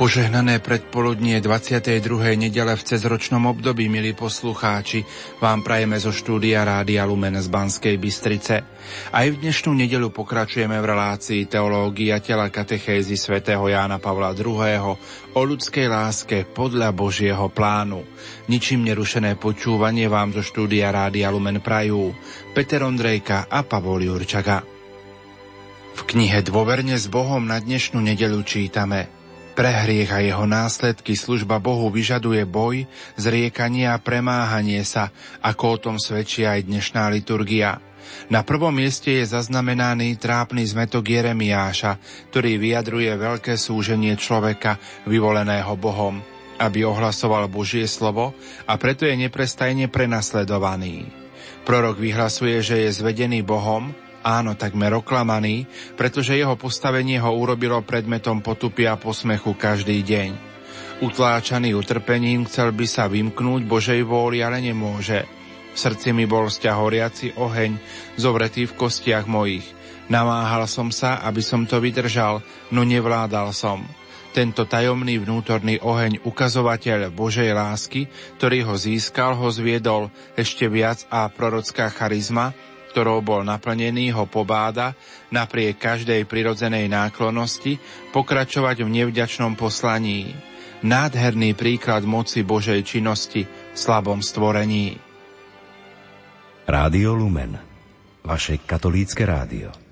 Požehnané 0.00 0.64
predpoludnie 0.64 1.44
22. 1.44 2.00
nedele 2.32 2.72
v 2.72 2.86
cezročnom 2.88 3.44
období, 3.52 3.84
milí 3.92 4.16
poslucháči, 4.16 5.04
vám 5.44 5.60
prajeme 5.60 6.00
zo 6.00 6.08
štúdia 6.08 6.64
Rádia 6.64 7.04
Lumen 7.04 7.36
z 7.36 7.44
Banskej 7.52 8.00
Bystrice. 8.00 8.64
Aj 9.12 9.26
v 9.28 9.36
dnešnú 9.36 9.76
nedelu 9.76 10.08
pokračujeme 10.08 10.80
v 10.80 10.88
relácii 10.88 11.52
Teológia 11.52 12.16
tela 12.24 12.48
katechézy 12.48 13.12
svätého 13.12 13.60
Jána 13.68 14.00
Pavla 14.00 14.32
II. 14.32 14.96
o 15.36 15.40
ľudskej 15.44 15.92
láske 15.92 16.48
podľa 16.48 16.96
Božieho 16.96 17.52
plánu. 17.52 18.00
Ničím 18.48 18.88
nerušené 18.88 19.36
počúvanie 19.36 20.08
vám 20.08 20.32
zo 20.32 20.40
štúdia 20.40 20.96
Rádia 20.96 21.28
Lumen 21.28 21.60
prajú 21.60 22.16
Peter 22.56 22.80
Ondrejka 22.88 23.52
a 23.52 23.68
Pavol 23.68 24.08
Jurčaga. 24.08 24.64
V 25.92 26.00
knihe 26.08 26.40
Dôverne 26.40 26.96
s 26.96 27.04
Bohom 27.04 27.44
na 27.44 27.60
dnešnú 27.60 28.00
nedelu 28.00 28.40
čítame– 28.48 29.12
pre 29.60 29.76
hriech 29.76 30.08
a 30.08 30.24
jeho 30.24 30.48
následky 30.48 31.12
služba 31.12 31.60
Bohu 31.60 31.92
vyžaduje 31.92 32.48
boj, 32.48 32.88
zriekanie 33.20 33.92
a 33.92 34.00
premáhanie 34.00 34.80
sa, 34.88 35.12
ako 35.44 35.64
o 35.68 35.76
tom 35.76 35.96
svedčí 36.00 36.48
aj 36.48 36.64
dnešná 36.64 37.12
liturgia. 37.12 37.76
Na 38.32 38.40
prvom 38.40 38.72
mieste 38.72 39.20
je 39.20 39.24
zaznamenaný 39.28 40.16
trápny 40.16 40.64
zmetok 40.64 41.12
Jeremiáša, 41.12 42.00
ktorý 42.32 42.56
vyjadruje 42.56 43.12
veľké 43.12 43.60
súženie 43.60 44.16
človeka 44.16 44.80
vyvoleného 45.04 45.76
Bohom, 45.76 46.24
aby 46.56 46.88
ohlasoval 46.88 47.44
Božie 47.52 47.84
slovo 47.84 48.32
a 48.64 48.80
preto 48.80 49.04
je 49.04 49.12
neprestajne 49.12 49.92
prenasledovaný. 49.92 51.04
Prorok 51.68 52.00
vyhlasuje, 52.00 52.64
že 52.64 52.88
je 52.88 52.96
zvedený 52.96 53.44
Bohom, 53.44 53.92
áno, 54.24 54.56
takmer 54.56 54.92
oklamaný, 54.96 55.64
pretože 55.96 56.36
jeho 56.36 56.56
postavenie 56.56 57.20
ho 57.20 57.32
urobilo 57.32 57.80
predmetom 57.84 58.44
potupy 58.44 58.88
a 58.88 58.96
posmechu 58.96 59.56
každý 59.56 60.00
deň. 60.04 60.30
Utláčaný 61.00 61.72
utrpením 61.72 62.44
chcel 62.44 62.76
by 62.76 62.84
sa 62.84 63.08
vymknúť 63.08 63.64
Božej 63.64 64.04
vôli, 64.04 64.44
ale 64.44 64.60
nemôže. 64.60 65.24
V 65.72 65.78
srdci 65.78 66.12
mi 66.12 66.28
bol 66.28 66.52
vzťah 66.52 66.76
horiaci 66.76 67.26
oheň, 67.40 67.80
zovretý 68.20 68.68
v 68.68 68.76
kostiach 68.76 69.24
mojich. 69.24 69.64
Namáhal 70.10 70.66
som 70.66 70.92
sa, 70.92 71.22
aby 71.24 71.40
som 71.40 71.64
to 71.64 71.78
vydržal, 71.78 72.42
no 72.74 72.82
nevládal 72.84 73.54
som. 73.54 73.86
Tento 74.30 74.62
tajomný 74.62 75.18
vnútorný 75.18 75.82
oheň, 75.82 76.22
ukazovateľ 76.22 77.10
Božej 77.10 77.50
lásky, 77.50 78.06
ktorý 78.38 78.62
ho 78.68 78.74
získal, 78.78 79.34
ho 79.34 79.48
zviedol 79.50 80.06
ešte 80.38 80.70
viac 80.70 81.02
a 81.10 81.26
prorocká 81.26 81.90
charizma, 81.90 82.54
ktorou 82.90 83.22
bol 83.22 83.46
naplnený, 83.46 84.10
ho 84.12 84.26
pobáda, 84.26 84.98
napriek 85.30 85.78
každej 85.78 86.26
prirodzenej 86.26 86.90
náklonosti, 86.90 87.78
pokračovať 88.10 88.82
v 88.82 88.88
nevďačnom 89.00 89.54
poslaní. 89.54 90.34
Nádherný 90.82 91.54
príklad 91.54 92.02
moci 92.02 92.42
Božej 92.42 92.82
činnosti 92.82 93.46
v 93.46 93.76
slabom 93.76 94.18
stvorení. 94.24 94.98
Rádio 96.66 97.14
Lumen, 97.14 97.54
vaše 98.24 98.62
katolícke 98.62 99.22
rádio. 99.26 99.89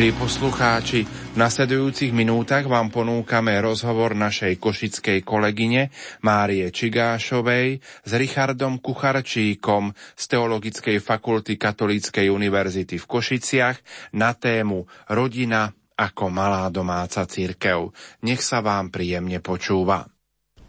Milí 0.00 0.16
poslucháči, 0.16 1.04
v 1.04 1.36
nasledujúcich 1.36 2.08
minútach 2.16 2.64
vám 2.64 2.88
ponúkame 2.88 3.52
rozhovor 3.60 4.16
našej 4.16 4.56
košickej 4.56 5.20
kolegyne 5.20 5.92
Márie 6.24 6.72
Čigášovej 6.72 7.84
s 7.84 8.10
Richardom 8.16 8.80
Kucharčíkom 8.80 9.92
z 9.92 10.24
Teologickej 10.24 11.04
fakulty 11.04 11.60
Katolíckej 11.60 12.32
univerzity 12.32 12.96
v 12.96 13.04
Košiciach 13.04 13.76
na 14.16 14.32
tému 14.32 14.88
Rodina 15.12 15.68
ako 16.00 16.32
malá 16.32 16.72
domáca 16.72 17.28
církev. 17.28 17.92
Nech 18.24 18.40
sa 18.40 18.64
vám 18.64 18.88
príjemne 18.88 19.44
počúva. 19.44 20.08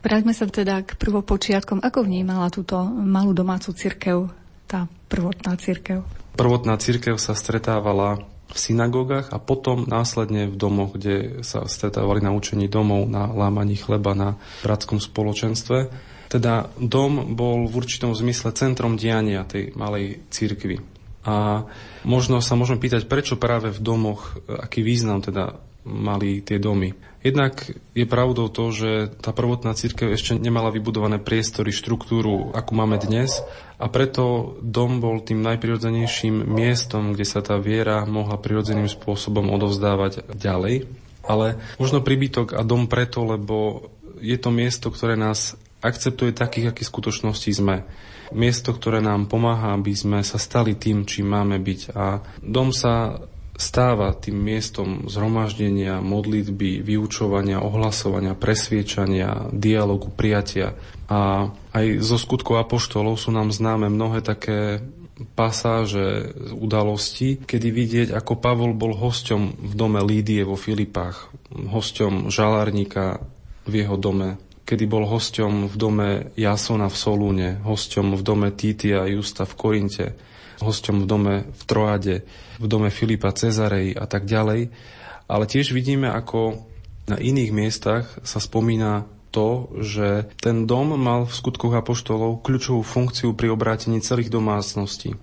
Vráťme 0.03 0.35
sa 0.35 0.43
teda 0.51 0.83
k 0.83 0.99
prvopočiatkom. 0.99 1.79
Ako 1.79 2.03
vnímala 2.03 2.51
túto 2.51 2.83
malú 2.83 3.31
domácu 3.31 3.71
církev, 3.79 4.27
tá 4.67 4.91
prvotná 5.07 5.55
církev? 5.55 6.03
Prvotná 6.35 6.75
církev 6.75 7.15
sa 7.15 7.31
stretávala 7.31 8.27
v 8.51 8.57
synagógach 8.59 9.31
a 9.31 9.39
potom 9.39 9.87
následne 9.87 10.51
v 10.51 10.55
domoch, 10.59 10.99
kde 10.99 11.41
sa 11.41 11.63
stretávali 11.65 12.19
na 12.19 12.35
učení 12.35 12.67
domov, 12.67 13.07
na 13.07 13.31
lámaní 13.31 13.79
chleba, 13.79 14.11
na 14.11 14.35
bratskom 14.61 14.99
spoločenstve. 14.99 15.87
Teda 16.27 16.71
dom 16.79 17.35
bol 17.35 17.67
v 17.67 17.73
určitom 17.75 18.11
zmysle 18.11 18.51
centrom 18.55 18.99
diania 18.99 19.47
tej 19.47 19.71
malej 19.75 20.23
církvy. 20.31 20.83
A 21.21 21.67
možno 22.03 22.41
sa 22.41 22.57
môžeme 22.57 22.81
pýtať, 22.81 23.05
prečo 23.05 23.37
práve 23.37 23.69
v 23.69 23.79
domoch, 23.79 24.41
aký 24.47 24.81
význam 24.81 25.21
teda 25.21 25.59
mali 25.85 26.41
tie 26.45 26.61
domy. 26.61 26.93
Jednak 27.21 27.69
je 27.93 28.05
pravdou 28.09 28.49
to, 28.49 28.73
že 28.73 29.13
tá 29.21 29.29
prvotná 29.29 29.77
církev 29.77 30.09
ešte 30.09 30.41
nemala 30.41 30.73
vybudované 30.73 31.21
priestory, 31.21 31.69
štruktúru, 31.69 32.49
akú 32.57 32.73
máme 32.73 32.97
dnes 32.97 33.45
a 33.77 33.85
preto 33.93 34.57
dom 34.65 34.97
bol 34.97 35.21
tým 35.21 35.45
najprirodzenejším 35.45 36.49
miestom, 36.49 37.13
kde 37.13 37.25
sa 37.25 37.45
tá 37.45 37.61
viera 37.61 38.09
mohla 38.09 38.41
prirodzeným 38.41 38.89
spôsobom 38.89 39.53
odovzdávať 39.53 40.33
ďalej. 40.33 40.89
Ale 41.21 41.61
možno 41.77 42.01
príbytok 42.01 42.57
a 42.57 42.65
dom 42.65 42.89
preto, 42.89 43.21
lebo 43.21 43.89
je 44.17 44.37
to 44.41 44.49
miesto, 44.49 44.89
ktoré 44.89 45.13
nás 45.13 45.53
akceptuje 45.81 46.33
takých, 46.33 46.73
akí 46.73 46.81
skutočnosti 46.85 47.51
sme. 47.53 47.85
Miesto, 48.33 48.73
ktoré 48.73 48.97
nám 48.97 49.29
pomáha, 49.29 49.77
aby 49.77 49.93
sme 49.93 50.25
sa 50.25 50.41
stali 50.41 50.73
tým, 50.73 51.05
čím 51.05 51.33
máme 51.33 51.61
byť. 51.61 51.81
A 51.93 52.21
dom 52.41 52.73
sa 52.73 53.21
stáva 53.61 54.17
tým 54.17 54.41
miestom 54.41 55.05
zhromaždenia, 55.05 56.01
modlitby, 56.01 56.81
vyučovania, 56.81 57.61
ohlasovania, 57.61 58.33
presviečania, 58.33 59.53
dialogu, 59.53 60.09
prijatia. 60.09 60.73
A 61.05 61.53
aj 61.69 62.01
zo 62.01 62.17
skutkov 62.17 62.57
apoštolov 62.65 63.21
sú 63.21 63.29
nám 63.29 63.53
známe 63.53 63.93
mnohé 63.93 64.25
také 64.25 64.81
pasáže, 65.37 66.33
udalosti, 66.57 67.37
kedy 67.37 67.67
vidieť, 67.69 68.07
ako 68.17 68.41
Pavol 68.41 68.73
bol 68.73 68.97
hosťom 68.97 69.69
v 69.69 69.73
dome 69.77 70.01
Lídie 70.01 70.41
vo 70.41 70.57
Filipách, 70.57 71.29
hosťom 71.53 72.33
žalárnika 72.33 73.21
v 73.69 73.85
jeho 73.85 74.01
dome, 74.01 74.41
kedy 74.65 74.89
bol 74.89 75.05
hosťom 75.05 75.69
v 75.69 75.75
dome 75.77 76.09
Jasona 76.33 76.89
v 76.89 76.97
Solúne, 76.97 77.49
hosťom 77.61 78.17
v 78.17 78.21
dome 78.25 78.49
Títia 78.49 79.05
a 79.05 79.11
Justa 79.11 79.45
v 79.45 79.53
Korinte, 79.53 80.07
hosťom 80.61 81.03
v 81.03 81.09
dome 81.09 81.35
v 81.49 81.63
Troade, 81.65 82.15
v 82.61 82.65
dome 82.69 82.93
Filipa 82.93 83.33
Cezarej 83.33 83.97
a 83.97 84.05
tak 84.05 84.29
ďalej. 84.29 84.69
Ale 85.25 85.43
tiež 85.47 85.73
vidíme, 85.73 86.11
ako 86.11 86.61
na 87.09 87.17
iných 87.17 87.51
miestach 87.51 88.05
sa 88.21 88.37
spomína 88.37 89.09
to, 89.31 89.71
že 89.79 90.27
ten 90.37 90.67
dom 90.67 90.93
mal 90.99 91.23
v 91.25 91.33
skutkoch 91.33 91.71
apoštolov 91.71 92.43
kľúčovú 92.43 92.83
funkciu 92.83 93.31
pri 93.33 93.49
obrátení 93.49 94.03
celých 94.03 94.29
domácností. 94.29 95.15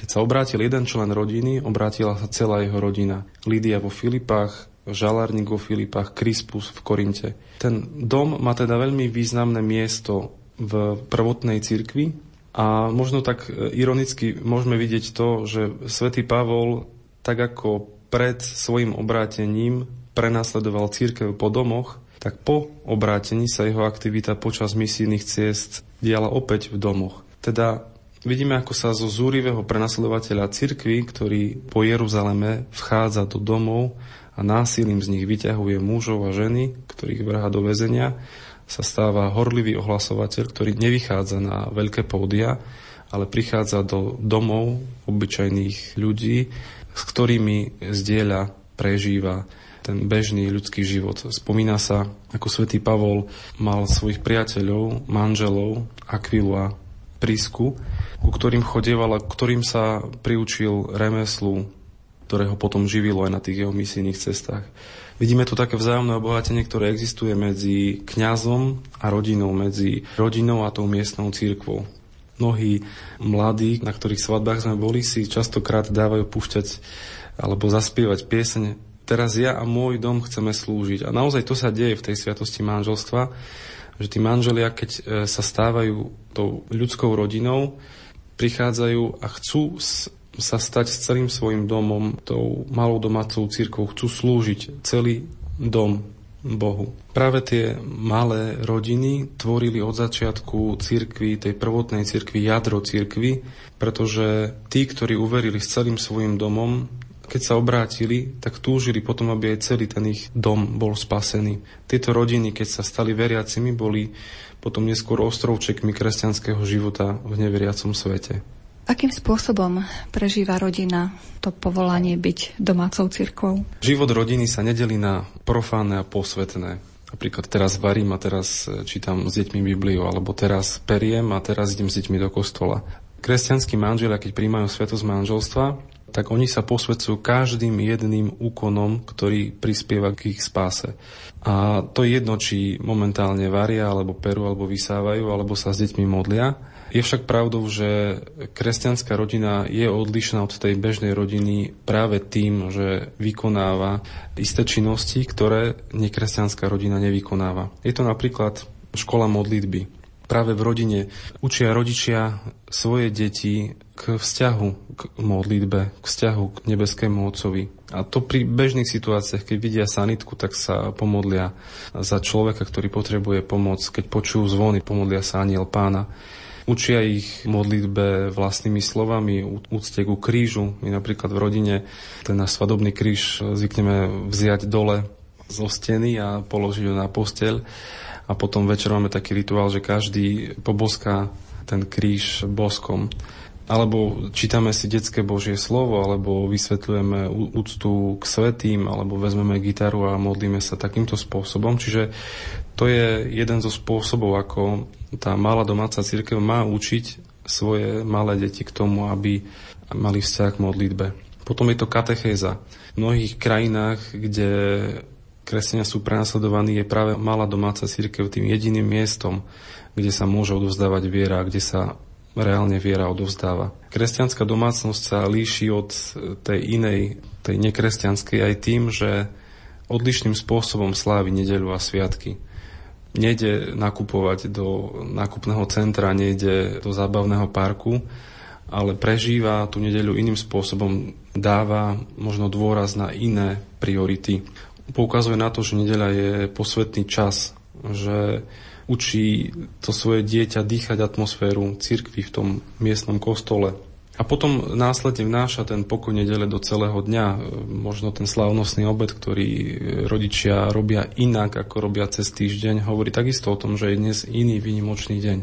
Keď 0.00 0.08
sa 0.08 0.24
obrátil 0.24 0.64
jeden 0.64 0.88
člen 0.88 1.12
rodiny, 1.12 1.60
obrátila 1.60 2.16
sa 2.16 2.24
celá 2.32 2.64
jeho 2.64 2.80
rodina. 2.80 3.28
Lídia 3.44 3.76
vo 3.76 3.92
Filipách, 3.92 4.72
Žalárnik 4.88 5.44
vo 5.44 5.60
Filipách, 5.60 6.16
Krispus 6.16 6.72
v 6.72 6.80
Korinte. 6.80 7.28
Ten 7.60 7.84
dom 8.08 8.40
má 8.40 8.56
teda 8.56 8.80
veľmi 8.80 9.12
významné 9.12 9.60
miesto 9.60 10.32
v 10.56 10.96
prvotnej 11.08 11.60
cirkvi 11.60 12.29
a 12.50 12.90
možno 12.90 13.22
tak 13.22 13.46
e, 13.46 13.70
ironicky 13.78 14.34
môžeme 14.34 14.74
vidieť 14.74 15.04
to, 15.14 15.46
že 15.46 15.62
svätý 15.86 16.26
Pavol 16.26 16.90
tak 17.22 17.38
ako 17.38 17.86
pred 18.10 18.42
svojim 18.42 18.96
obrátením 18.96 19.86
prenasledoval 20.18 20.90
církev 20.90 21.38
po 21.38 21.48
domoch, 21.48 22.02
tak 22.18 22.42
po 22.42 22.68
obrátení 22.84 23.46
sa 23.46 23.64
jeho 23.64 23.86
aktivita 23.86 24.36
počas 24.36 24.74
misijných 24.74 25.24
ciest 25.24 25.86
diala 26.02 26.28
opäť 26.28 26.74
v 26.74 26.76
domoch. 26.76 27.22
Teda 27.40 27.86
vidíme, 28.26 28.58
ako 28.58 28.76
sa 28.76 28.92
zo 28.92 29.08
zúrivého 29.08 29.64
prenasledovateľa 29.64 30.52
cirkvy, 30.52 31.06
ktorý 31.08 31.42
po 31.70 31.86
Jeruzaleme 31.86 32.68
vchádza 32.74 33.24
do 33.24 33.40
domov 33.40 33.96
a 34.34 34.40
násilím 34.40 35.02
z 35.02 35.10
nich 35.10 35.24
vyťahuje 35.26 35.82
mužov 35.82 36.26
a 36.26 36.34
ženy, 36.34 36.76
ktorých 36.90 37.22
vrha 37.26 37.48
do 37.50 37.66
väzenia, 37.66 38.18
sa 38.70 38.86
stáva 38.86 39.34
horlivý 39.34 39.74
ohlasovateľ, 39.74 40.44
ktorý 40.46 40.78
nevychádza 40.78 41.42
na 41.42 41.66
veľké 41.74 42.06
pódia, 42.06 42.62
ale 43.10 43.26
prichádza 43.26 43.82
do 43.82 44.14
domov 44.22 44.78
obyčajných 45.10 45.98
ľudí, 45.98 46.46
s 46.94 47.02
ktorými 47.02 47.82
zdieľa, 47.82 48.54
prežíva 48.78 49.50
ten 49.82 50.06
bežný 50.06 50.46
ľudský 50.48 50.86
život. 50.86 51.18
Spomína 51.34 51.80
sa, 51.82 52.06
ako 52.30 52.46
svätý 52.46 52.78
Pavol 52.78 53.26
mal 53.58 53.90
svojich 53.90 54.22
priateľov, 54.22 55.10
manželov, 55.10 55.90
Akvilu 56.06 56.54
a 56.54 56.66
Prísku, 57.20 57.76
ku 58.20 58.30
ktorým 58.32 58.64
chodieval 58.64 59.12
a 59.16 59.20
ktorým 59.20 59.60
sa 59.60 60.00
priučil 60.24 60.94
remeslu, 60.96 61.68
ktorého 62.30 62.54
potom 62.54 62.86
živilo 62.86 63.26
aj 63.26 63.32
na 63.34 63.42
tých 63.42 63.66
jeho 63.66 63.74
misijných 63.74 64.14
cestách. 64.14 64.62
Vidíme 65.18 65.42
tu 65.42 65.58
také 65.58 65.74
vzájomné 65.74 66.14
obohatenie, 66.22 66.62
ktoré 66.62 66.94
existuje 66.94 67.34
medzi 67.34 68.06
kňazom 68.06 68.78
a 69.02 69.10
rodinou, 69.10 69.50
medzi 69.50 70.06
rodinou 70.14 70.62
a 70.62 70.70
tou 70.70 70.86
miestnou 70.86 71.34
církvou. 71.34 71.90
Mnohí 72.38 72.86
mladí, 73.18 73.82
na 73.82 73.90
ktorých 73.90 74.22
svadbách 74.22 74.62
sme 74.62 74.78
boli, 74.78 75.02
si 75.02 75.26
častokrát 75.26 75.90
dávajú 75.90 76.30
púšťať 76.30 76.78
alebo 77.42 77.66
zaspievať 77.66 78.30
piesne 78.30 78.78
Teraz 79.10 79.34
ja 79.34 79.58
a 79.58 79.66
môj 79.66 79.98
dom 79.98 80.22
chceme 80.22 80.54
slúžiť. 80.54 81.02
A 81.02 81.10
naozaj 81.10 81.42
to 81.42 81.58
sa 81.58 81.74
deje 81.74 81.98
v 81.98 82.04
tej 82.06 82.14
sviatosti 82.14 82.62
manželstva, 82.62 83.34
že 83.98 84.06
tí 84.06 84.22
manželia, 84.22 84.70
keď 84.70 84.90
e, 84.94 85.00
sa 85.26 85.42
stávajú 85.42 86.14
tou 86.30 86.62
ľudskou 86.70 87.10
rodinou, 87.18 87.82
prichádzajú 88.38 89.18
a 89.18 89.26
chcú 89.34 89.82
sa 90.38 90.62
stať 90.62 90.86
s 90.86 91.02
celým 91.02 91.26
svojim 91.26 91.66
domom, 91.66 92.14
tou 92.22 92.68
malou 92.70 93.02
domácou 93.02 93.50
církou, 93.50 93.90
chcú 93.90 94.06
slúžiť 94.06 94.84
celý 94.86 95.26
dom 95.58 96.06
Bohu. 96.40 96.96
Práve 97.12 97.44
tie 97.44 97.76
malé 97.84 98.56
rodiny 98.64 99.36
tvorili 99.36 99.84
od 99.84 99.92
začiatku 99.92 100.80
cirkvi, 100.80 101.36
tej 101.36 101.52
prvotnej 101.52 102.08
cirkvi, 102.08 102.48
jadro 102.48 102.80
cirkvi, 102.80 103.44
pretože 103.76 104.56
tí, 104.72 104.88
ktorí 104.88 105.20
uverili 105.20 105.60
s 105.60 105.68
celým 105.76 106.00
svojim 106.00 106.40
domom, 106.40 106.88
keď 107.30 107.40
sa 107.44 107.54
obrátili, 107.60 108.40
tak 108.42 108.58
túžili 108.58 108.98
potom, 109.04 109.30
aby 109.30 109.54
aj 109.54 109.62
celý 109.62 109.86
ten 109.86 110.02
ich 110.10 110.32
dom 110.34 110.80
bol 110.80 110.98
spasený. 110.98 111.62
Tieto 111.86 112.10
rodiny, 112.10 112.50
keď 112.50 112.80
sa 112.80 112.82
stali 112.82 113.14
veriacimi, 113.14 113.70
boli 113.70 114.10
potom 114.58 114.82
neskôr 114.88 115.22
ostrovčekmi 115.22 115.94
kresťanského 115.94 116.60
života 116.66 117.14
v 117.22 117.38
neveriacom 117.38 117.94
svete. 117.94 118.59
Akým 118.90 119.14
spôsobom 119.14 119.86
prežíva 120.10 120.58
rodina 120.58 121.14
to 121.38 121.54
povolanie 121.54 122.18
byť 122.18 122.58
domácou 122.58 123.06
cirkvou? 123.06 123.62
Život 123.86 124.10
rodiny 124.10 124.50
sa 124.50 124.66
nedeli 124.66 124.98
na 124.98 125.30
profánne 125.46 126.02
a 126.02 126.08
posvetné. 126.08 126.82
Napríklad 127.14 127.46
teraz 127.46 127.78
varím 127.78 128.10
a 128.10 128.18
teraz 128.18 128.66
e, 128.66 128.82
čítam 128.82 129.30
s 129.30 129.38
deťmi 129.38 129.62
Bibliu, 129.62 130.02
alebo 130.02 130.34
teraz 130.34 130.82
periem 130.82 131.30
a 131.30 131.38
teraz 131.38 131.78
idem 131.78 131.86
s 131.86 132.02
deťmi 132.02 132.18
do 132.18 132.34
kostola. 132.34 132.82
Kresťanskí 133.22 133.78
manželia, 133.78 134.18
keď 134.18 134.34
príjmajú 134.34 134.66
svetosť 134.66 135.06
manželstva, 135.06 135.66
tak 136.10 136.34
oni 136.34 136.50
sa 136.50 136.66
posvedcujú 136.66 137.22
každým 137.22 137.78
jedným 137.78 138.42
úkonom, 138.42 139.06
ktorý 139.06 139.54
prispieva 139.54 140.10
k 140.18 140.34
ich 140.34 140.42
spáse. 140.42 140.98
A 141.46 141.86
to 141.86 142.02
je 142.02 142.18
jedno, 142.18 142.34
či 142.42 142.74
momentálne 142.82 143.46
varia, 143.54 143.86
alebo 143.86 144.18
perú, 144.18 144.50
alebo 144.50 144.66
vysávajú, 144.66 145.30
alebo 145.30 145.54
sa 145.54 145.70
s 145.70 145.78
deťmi 145.78 146.04
modlia. 146.10 146.58
Je 146.90 147.02
však 147.06 147.26
pravdou, 147.26 147.62
že 147.70 148.20
kresťanská 148.54 149.14
rodina 149.14 149.62
je 149.70 149.86
odlišná 149.86 150.42
od 150.42 150.50
tej 150.50 150.74
bežnej 150.74 151.14
rodiny 151.14 151.70
práve 151.86 152.18
tým, 152.18 152.74
že 152.74 153.14
vykonáva 153.22 154.02
isté 154.34 154.66
činnosti, 154.66 155.22
ktoré 155.22 155.78
nekresťanská 155.94 156.66
rodina 156.66 156.98
nevykonáva. 156.98 157.70
Je 157.86 157.94
to 157.94 158.02
napríklad 158.02 158.66
škola 158.94 159.30
modlitby. 159.30 159.86
Práve 160.30 160.54
v 160.54 160.62
rodine 160.62 160.98
učia 161.42 161.74
rodičia 161.74 162.38
svoje 162.70 163.10
deti 163.10 163.74
k 163.98 164.14
vzťahu 164.14 164.68
k 164.94 165.00
modlitbe, 165.18 165.80
k 165.98 166.04
vzťahu 166.06 166.44
k 166.54 166.58
nebeskému 166.70 167.26
Otcovi. 167.26 167.66
A 167.90 168.06
to 168.06 168.22
pri 168.22 168.46
bežných 168.46 168.86
situáciách, 168.86 169.42
keď 169.42 169.56
vidia 169.58 169.86
sanitku, 169.90 170.38
tak 170.38 170.54
sa 170.54 170.94
pomodlia 170.94 171.50
za 171.90 172.22
človeka, 172.22 172.62
ktorý 172.62 172.86
potrebuje 172.94 173.42
pomoc. 173.42 173.82
Keď 173.82 174.06
počujú 174.06 174.46
zvony, 174.46 174.78
pomodlia 174.78 175.26
sa 175.26 175.42
aniel 175.42 175.66
pána. 175.66 176.06
Učia 176.68 177.00
ich 177.00 177.48
modlitbe 177.48 178.28
vlastnými 178.34 178.84
slovami, 178.84 179.40
úcte 179.72 180.04
ku 180.04 180.20
krížu. 180.20 180.76
My 180.84 180.92
napríklad 180.92 181.32
v 181.32 181.42
rodine 181.42 181.74
ten 182.24 182.36
náš 182.36 182.60
svadobný 182.60 182.92
kríž 182.92 183.40
zvykneme 183.40 184.28
vziať 184.28 184.68
dole 184.68 185.08
zo 185.50 185.66
steny 185.66 186.20
a 186.20 186.44
položiť 186.44 186.84
ho 186.90 186.94
na 186.94 187.08
posteľ. 187.08 187.64
A 188.30 188.32
potom 188.38 188.70
večer 188.70 188.94
máme 188.94 189.10
taký 189.10 189.34
rituál, 189.34 189.72
že 189.72 189.82
každý 189.82 190.54
poboská 190.62 191.32
ten 191.66 191.82
kríž 191.82 192.46
boskom. 192.46 193.10
Alebo 193.70 194.30
čítame 194.34 194.74
si 194.74 194.90
detské 194.90 195.22
Božie 195.22 195.54
slovo, 195.54 196.02
alebo 196.02 196.50
vysvetľujeme 196.50 197.30
úctu 197.54 198.18
k 198.18 198.24
svetým, 198.26 198.90
alebo 198.90 199.14
vezmeme 199.14 199.62
gitaru 199.62 200.10
a 200.10 200.18
modlíme 200.18 200.58
sa 200.58 200.74
takýmto 200.74 201.14
spôsobom. 201.14 201.78
Čiže 201.78 202.10
to 202.74 202.90
je 202.90 203.30
jeden 203.30 203.62
zo 203.62 203.70
spôsobov, 203.70 204.42
ako 204.42 204.90
tá 205.18 205.34
malá 205.34 205.66
domáca 205.66 206.04
církev 206.06 206.38
má 206.38 206.62
učiť 206.62 207.18
svoje 207.42 208.06
malé 208.06 208.38
deti 208.38 208.62
k 208.62 208.70
tomu, 208.70 209.10
aby 209.10 209.42
mali 209.90 210.22
vzťah 210.22 210.50
k 210.54 210.62
modlitbe. 210.62 211.06
Potom 211.42 211.66
je 211.72 211.78
to 211.82 211.90
katechéza. 211.90 212.62
V 212.94 212.96
mnohých 213.02 213.34
krajinách, 213.34 213.98
kde 214.14 214.50
kresťania 215.42 215.82
sú 215.82 215.98
prenasledovaní, 216.06 216.78
je 216.78 216.86
práve 216.86 217.18
malá 217.18 217.50
domáca 217.50 217.90
církev 217.90 218.30
tým 218.30 218.46
jediným 218.46 218.86
miestom, 218.86 219.42
kde 219.98 220.14
sa 220.14 220.30
môže 220.30 220.54
odovzdávať 220.54 221.10
viera, 221.10 221.42
kde 221.42 221.58
sa 221.58 221.98
reálne 222.38 222.78
viera 222.78 223.10
odovzdáva. 223.10 223.74
Kresťanská 223.90 224.46
domácnosť 224.46 225.02
sa 225.02 225.26
líši 225.26 225.74
od 225.74 225.90
tej 226.46 226.78
inej, 226.78 227.18
tej 227.42 227.58
nekresťanskej 227.58 228.38
aj 228.38 228.54
tým, 228.62 228.94
že 228.94 229.26
odlišným 229.90 230.38
spôsobom 230.38 230.94
slávi 230.94 231.34
nedeľu 231.34 231.74
a 231.74 231.82
sviatky 231.82 232.38
nejde 233.14 233.74
nakupovať 233.74 234.50
do 234.50 234.98
nákupného 235.02 235.64
centra, 235.66 236.14
nejde 236.14 236.78
do 236.78 236.94
zábavného 236.94 237.50
parku, 237.50 237.98
ale 238.70 238.94
prežíva 238.94 239.66
tú 239.66 239.82
nedeľu 239.82 240.14
iným 240.14 240.38
spôsobom, 240.38 241.10
dáva 241.34 241.98
možno 242.14 242.46
dôraz 242.46 242.94
na 242.94 243.10
iné 243.10 243.58
priority. 243.82 244.46
Poukazuje 244.94 245.34
na 245.34 245.50
to, 245.50 245.66
že 245.66 245.78
nedeľa 245.78 246.08
je 246.14 246.30
posvetný 246.54 247.02
čas, 247.06 247.50
že 247.90 248.46
učí 248.86 249.54
to 249.82 249.90
svoje 249.90 250.22
dieťa 250.22 250.62
dýchať 250.62 250.98
atmosféru 251.02 251.78
cirkvi 251.82 252.22
v 252.26 252.30
tom 252.30 252.46
miestnom 252.78 253.18
kostole, 253.18 253.74
a 254.20 254.22
potom 254.28 254.76
následne 254.76 255.24
vnáša 255.24 255.64
ten 255.64 255.80
pokoj 255.80 256.12
nedele 256.12 256.44
do 256.44 256.60
celého 256.60 257.00
dňa. 257.00 257.40
Možno 257.64 258.12
ten 258.12 258.28
slávnostný 258.28 258.84
obed, 258.84 259.08
ktorý 259.16 259.48
rodičia 260.12 260.68
robia 260.68 261.08
inak, 261.16 261.56
ako 261.56 261.88
robia 261.88 262.04
cez 262.04 262.28
týždeň, 262.28 262.84
hovorí 262.84 263.08
takisto 263.08 263.48
o 263.48 263.56
tom, 263.56 263.80
že 263.80 263.88
je 263.88 263.96
dnes 263.96 264.18
iný 264.28 264.60
výnimočný 264.60 265.24
deň. 265.24 265.38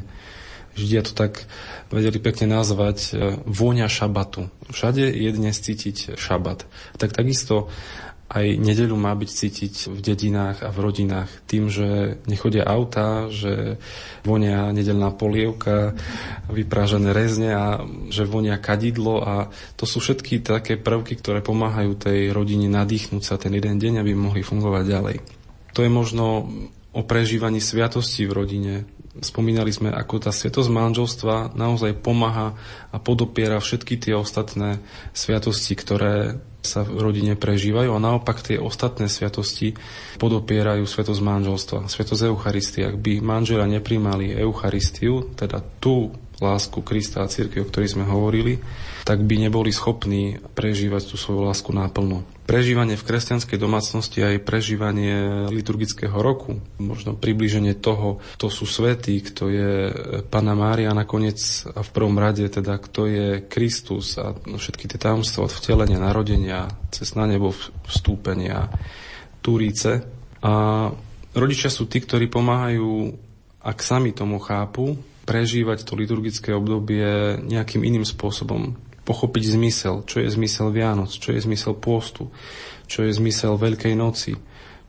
Židia 0.78 1.02
to 1.02 1.18
tak 1.18 1.50
vedeli 1.90 2.22
pekne 2.22 2.54
nazvať 2.54 2.98
e, 3.02 3.42
vôňa 3.50 3.90
šabatu. 3.90 4.54
Všade 4.70 5.10
je 5.10 5.30
dnes 5.34 5.58
cítiť 5.58 6.14
šabat. 6.14 6.70
Tak 7.02 7.18
takisto 7.18 7.74
aj 8.28 8.60
nedeľu 8.60 9.00
má 9.00 9.16
byť 9.16 9.30
cítiť 9.32 9.74
v 9.88 10.00
dedinách 10.04 10.60
a 10.60 10.70
v 10.70 10.84
rodinách 10.84 11.32
tým, 11.48 11.72
že 11.72 12.20
nechodia 12.28 12.68
auta, 12.68 13.32
že 13.32 13.80
vonia 14.28 14.68
nedelná 14.76 15.16
polievka, 15.16 15.96
vyprážané 16.52 17.16
rezne 17.16 17.56
a 17.56 17.66
že 18.12 18.28
vonia 18.28 18.60
kadidlo 18.60 19.24
a 19.24 19.48
to 19.80 19.88
sú 19.88 20.04
všetky 20.04 20.44
také 20.44 20.76
prvky, 20.76 21.16
ktoré 21.16 21.40
pomáhajú 21.40 21.96
tej 21.96 22.36
rodine 22.36 22.68
nadýchnúť 22.68 23.24
sa 23.24 23.40
ten 23.40 23.56
jeden 23.56 23.80
deň, 23.80 24.04
aby 24.04 24.12
mohli 24.12 24.44
fungovať 24.44 24.84
ďalej. 24.84 25.18
To 25.72 25.80
je 25.88 25.92
možno 25.92 26.52
o 26.92 27.02
prežívaní 27.06 27.64
sviatosti 27.64 28.28
v 28.28 28.36
rodine. 28.36 28.74
Spomínali 29.24 29.72
sme, 29.72 29.94
ako 29.94 30.28
tá 30.28 30.36
sviatosť 30.36 30.68
manželstva 30.68 31.56
naozaj 31.56 32.02
pomáha 32.04 32.60
a 32.92 32.98
podopiera 33.00 33.62
všetky 33.62 34.02
tie 34.02 34.14
ostatné 34.18 34.84
sviatosti, 35.14 35.78
ktoré 35.78 36.42
sa 36.68 36.84
v 36.84 37.00
rodine 37.00 37.40
prežívajú 37.40 37.96
a 37.96 38.04
naopak 38.04 38.44
tie 38.44 38.60
ostatné 38.60 39.08
sviatosti 39.08 39.80
podopierajú 40.20 40.84
sviatosť 40.84 41.22
manželstva, 41.24 41.88
sviatosť 41.88 42.28
Eucharistie. 42.28 42.84
Ak 42.84 43.00
by 43.00 43.24
manžela 43.24 43.64
neprimali 43.64 44.36
Eucharistiu, 44.36 45.32
teda 45.40 45.64
tú 45.80 46.12
lásku 46.44 46.84
Krista 46.84 47.24
a 47.24 47.32
církev, 47.32 47.66
o 47.66 47.70
ktorej 47.72 47.96
sme 47.96 48.06
hovorili, 48.06 48.60
tak 49.08 49.24
by 49.24 49.48
neboli 49.48 49.72
schopní 49.72 50.36
prežívať 50.52 51.08
tú 51.08 51.16
svoju 51.16 51.48
lásku 51.48 51.72
náplno. 51.72 52.28
Prežívanie 52.44 53.00
v 53.00 53.08
kresťanskej 53.08 53.56
domácnosti 53.56 54.20
aj 54.20 54.44
prežívanie 54.44 55.48
liturgického 55.48 56.20
roku, 56.20 56.60
možno 56.76 57.16
približenie 57.16 57.72
toho, 57.72 58.20
kto 58.36 58.52
sú 58.52 58.68
svetí, 58.68 59.24
kto 59.24 59.48
je 59.48 59.72
Pana 60.28 60.60
Mária 60.60 60.92
nakoniec 60.92 61.40
a 61.72 61.88
v 61.88 61.94
prvom 61.96 62.20
rade 62.20 62.44
teda 62.52 62.76
kto 62.84 63.08
je 63.08 63.28
Kristus 63.48 64.20
a 64.20 64.36
všetky 64.36 64.92
tie 64.92 65.00
tajomstvá 65.00 65.48
od 65.48 65.56
vtelenia, 65.56 66.04
narodenia, 66.04 66.68
cez 66.92 67.16
na 67.16 67.24
nebo 67.32 67.56
vstúpenia, 67.88 68.68
Turíce. 69.40 70.04
A 70.44 70.52
rodičia 71.32 71.72
sú 71.72 71.88
tí, 71.88 72.04
ktorí 72.04 72.28
pomáhajú, 72.28 73.16
ak 73.64 73.80
sami 73.80 74.12
tomu 74.12 74.44
chápu, 74.44 75.00
prežívať 75.28 75.84
to 75.84 75.96
liturgické 75.96 76.52
obdobie 76.52 77.40
nejakým 77.44 77.84
iným 77.84 78.08
spôsobom. 78.08 78.87
Pochopiť 79.08 79.56
zmysel, 79.56 80.04
čo 80.04 80.20
je 80.20 80.28
zmysel 80.28 80.76
Vianoc, 80.76 81.08
čo 81.08 81.32
je 81.32 81.40
zmysel 81.40 81.80
pôstu, 81.80 82.28
čo 82.92 83.08
je 83.08 83.16
zmysel 83.16 83.56
Veľkej 83.56 83.96
noci, 83.96 84.36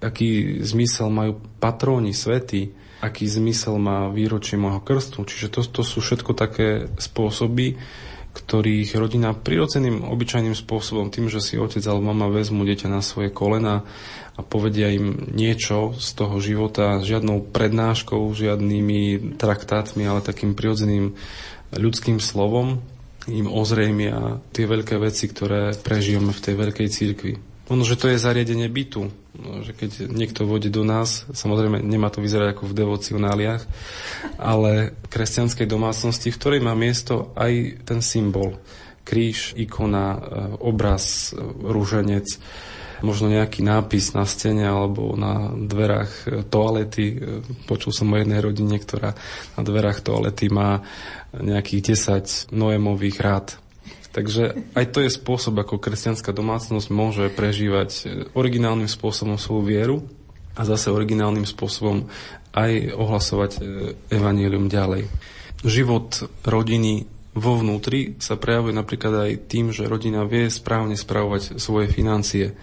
aký 0.03 0.59
zmysel 0.59 1.07
majú 1.07 1.39
patróni, 1.63 2.11
svety, 2.11 2.75
aký 2.99 3.31
zmysel 3.31 3.79
má 3.79 4.11
výročie 4.11 4.59
môjho 4.59 4.83
krstu. 4.83 5.23
Čiže 5.23 5.55
to, 5.55 5.61
to 5.63 5.83
sú 5.87 6.03
všetko 6.03 6.35
také 6.35 6.91
spôsoby, 6.99 7.79
ktorých 8.35 8.95
rodina 8.95 9.35
prirodzeným, 9.35 10.07
obyčajným 10.07 10.55
spôsobom, 10.55 11.11
tým, 11.11 11.27
že 11.27 11.43
si 11.43 11.59
otec 11.59 11.83
alebo 11.87 12.15
mama 12.15 12.31
vezmu 12.31 12.63
dieťa 12.63 12.87
na 12.87 13.03
svoje 13.03 13.35
kolena 13.35 13.83
a 14.39 14.41
povedia 14.47 14.95
im 14.95 15.27
niečo 15.35 15.99
z 15.99 16.09
toho 16.15 16.39
života, 16.39 17.03
žiadnou 17.03 17.51
prednáškou, 17.51 18.31
žiadnymi 18.31 19.35
traktátmi, 19.39 20.07
ale 20.07 20.23
takým 20.23 20.55
prirodzeným 20.55 21.19
ľudským 21.75 22.23
slovom 22.23 22.79
im 23.29 23.53
ozrejmia 23.53 24.41
tie 24.51 24.65
veľké 24.65 24.97
veci, 24.97 25.29
ktoré 25.29 25.77
prežijeme 25.77 26.33
v 26.33 26.43
tej 26.43 26.55
veľkej 26.57 26.89
církvi. 26.89 27.33
Ono, 27.69 27.85
že 27.85 28.01
to 28.01 28.09
je 28.09 28.17
zariadenie 28.17 28.65
bytu, 28.73 29.13
no, 29.37 29.61
že 29.61 29.77
keď 29.77 30.09
niekto 30.09 30.49
vode 30.49 30.73
do 30.73 30.89
nás, 30.89 31.29
samozrejme 31.37 31.85
nemá 31.85 32.09
to 32.09 32.25
vyzerať 32.25 32.57
ako 32.57 32.65
v 32.65 32.77
devocionáliách, 32.81 33.63
ale 34.41 34.97
kresťanskej 35.13 35.69
domácnosti, 35.69 36.33
v 36.33 36.39
ktorej 36.41 36.61
má 36.65 36.73
miesto 36.73 37.29
aj 37.37 37.85
ten 37.85 38.01
symbol. 38.01 38.57
Kríž, 39.05 39.53
ikona, 39.53 40.17
e, 40.17 40.21
obraz, 40.65 41.33
e, 41.33 41.45
rúženec, 41.45 42.41
možno 43.03 43.31
nejaký 43.31 43.63
nápis 43.63 44.15
na 44.15 44.27
stene 44.27 44.67
alebo 44.67 45.15
na 45.15 45.53
dverách 45.55 46.13
e, 46.25 46.27
toalety. 46.47 47.05
E, 47.13 47.17
počul 47.67 47.95
som 47.95 48.11
o 48.11 48.17
jednej 48.19 48.43
rodine, 48.43 48.79
ktorá 48.79 49.15
na 49.55 49.63
dverách 49.63 50.03
toalety 50.03 50.51
má 50.51 50.83
nejakých 51.35 51.95
10 52.51 52.55
noemových 52.55 53.17
rád. 53.21 53.47
Takže 54.11 54.75
aj 54.75 54.87
to 54.91 55.05
je 55.05 55.15
spôsob, 55.15 55.61
ako 55.63 55.79
kresťanská 55.79 56.33
domácnosť 56.33 56.89
môže 56.91 57.25
prežívať 57.31 57.91
e, 57.91 58.03
originálnym 58.35 58.91
spôsobom 58.91 59.39
svoju 59.39 59.63
vieru 59.63 59.97
a 60.59 60.67
zase 60.67 60.91
originálnym 60.91 61.47
spôsobom 61.47 62.11
aj 62.51 62.97
ohlasovať 62.99 63.63
evanílium 64.11 64.67
ďalej. 64.67 65.07
Život 65.63 66.27
rodiny 66.43 67.07
vo 67.39 67.55
vnútri 67.55 68.19
sa 68.19 68.35
prejavuje 68.35 68.75
napríklad 68.75 69.31
aj 69.31 69.33
tým, 69.47 69.71
že 69.71 69.87
rodina 69.87 70.27
vie 70.27 70.51
správne 70.51 70.99
spravovať 70.99 71.63
svoje 71.63 71.87
financie. 71.87 72.59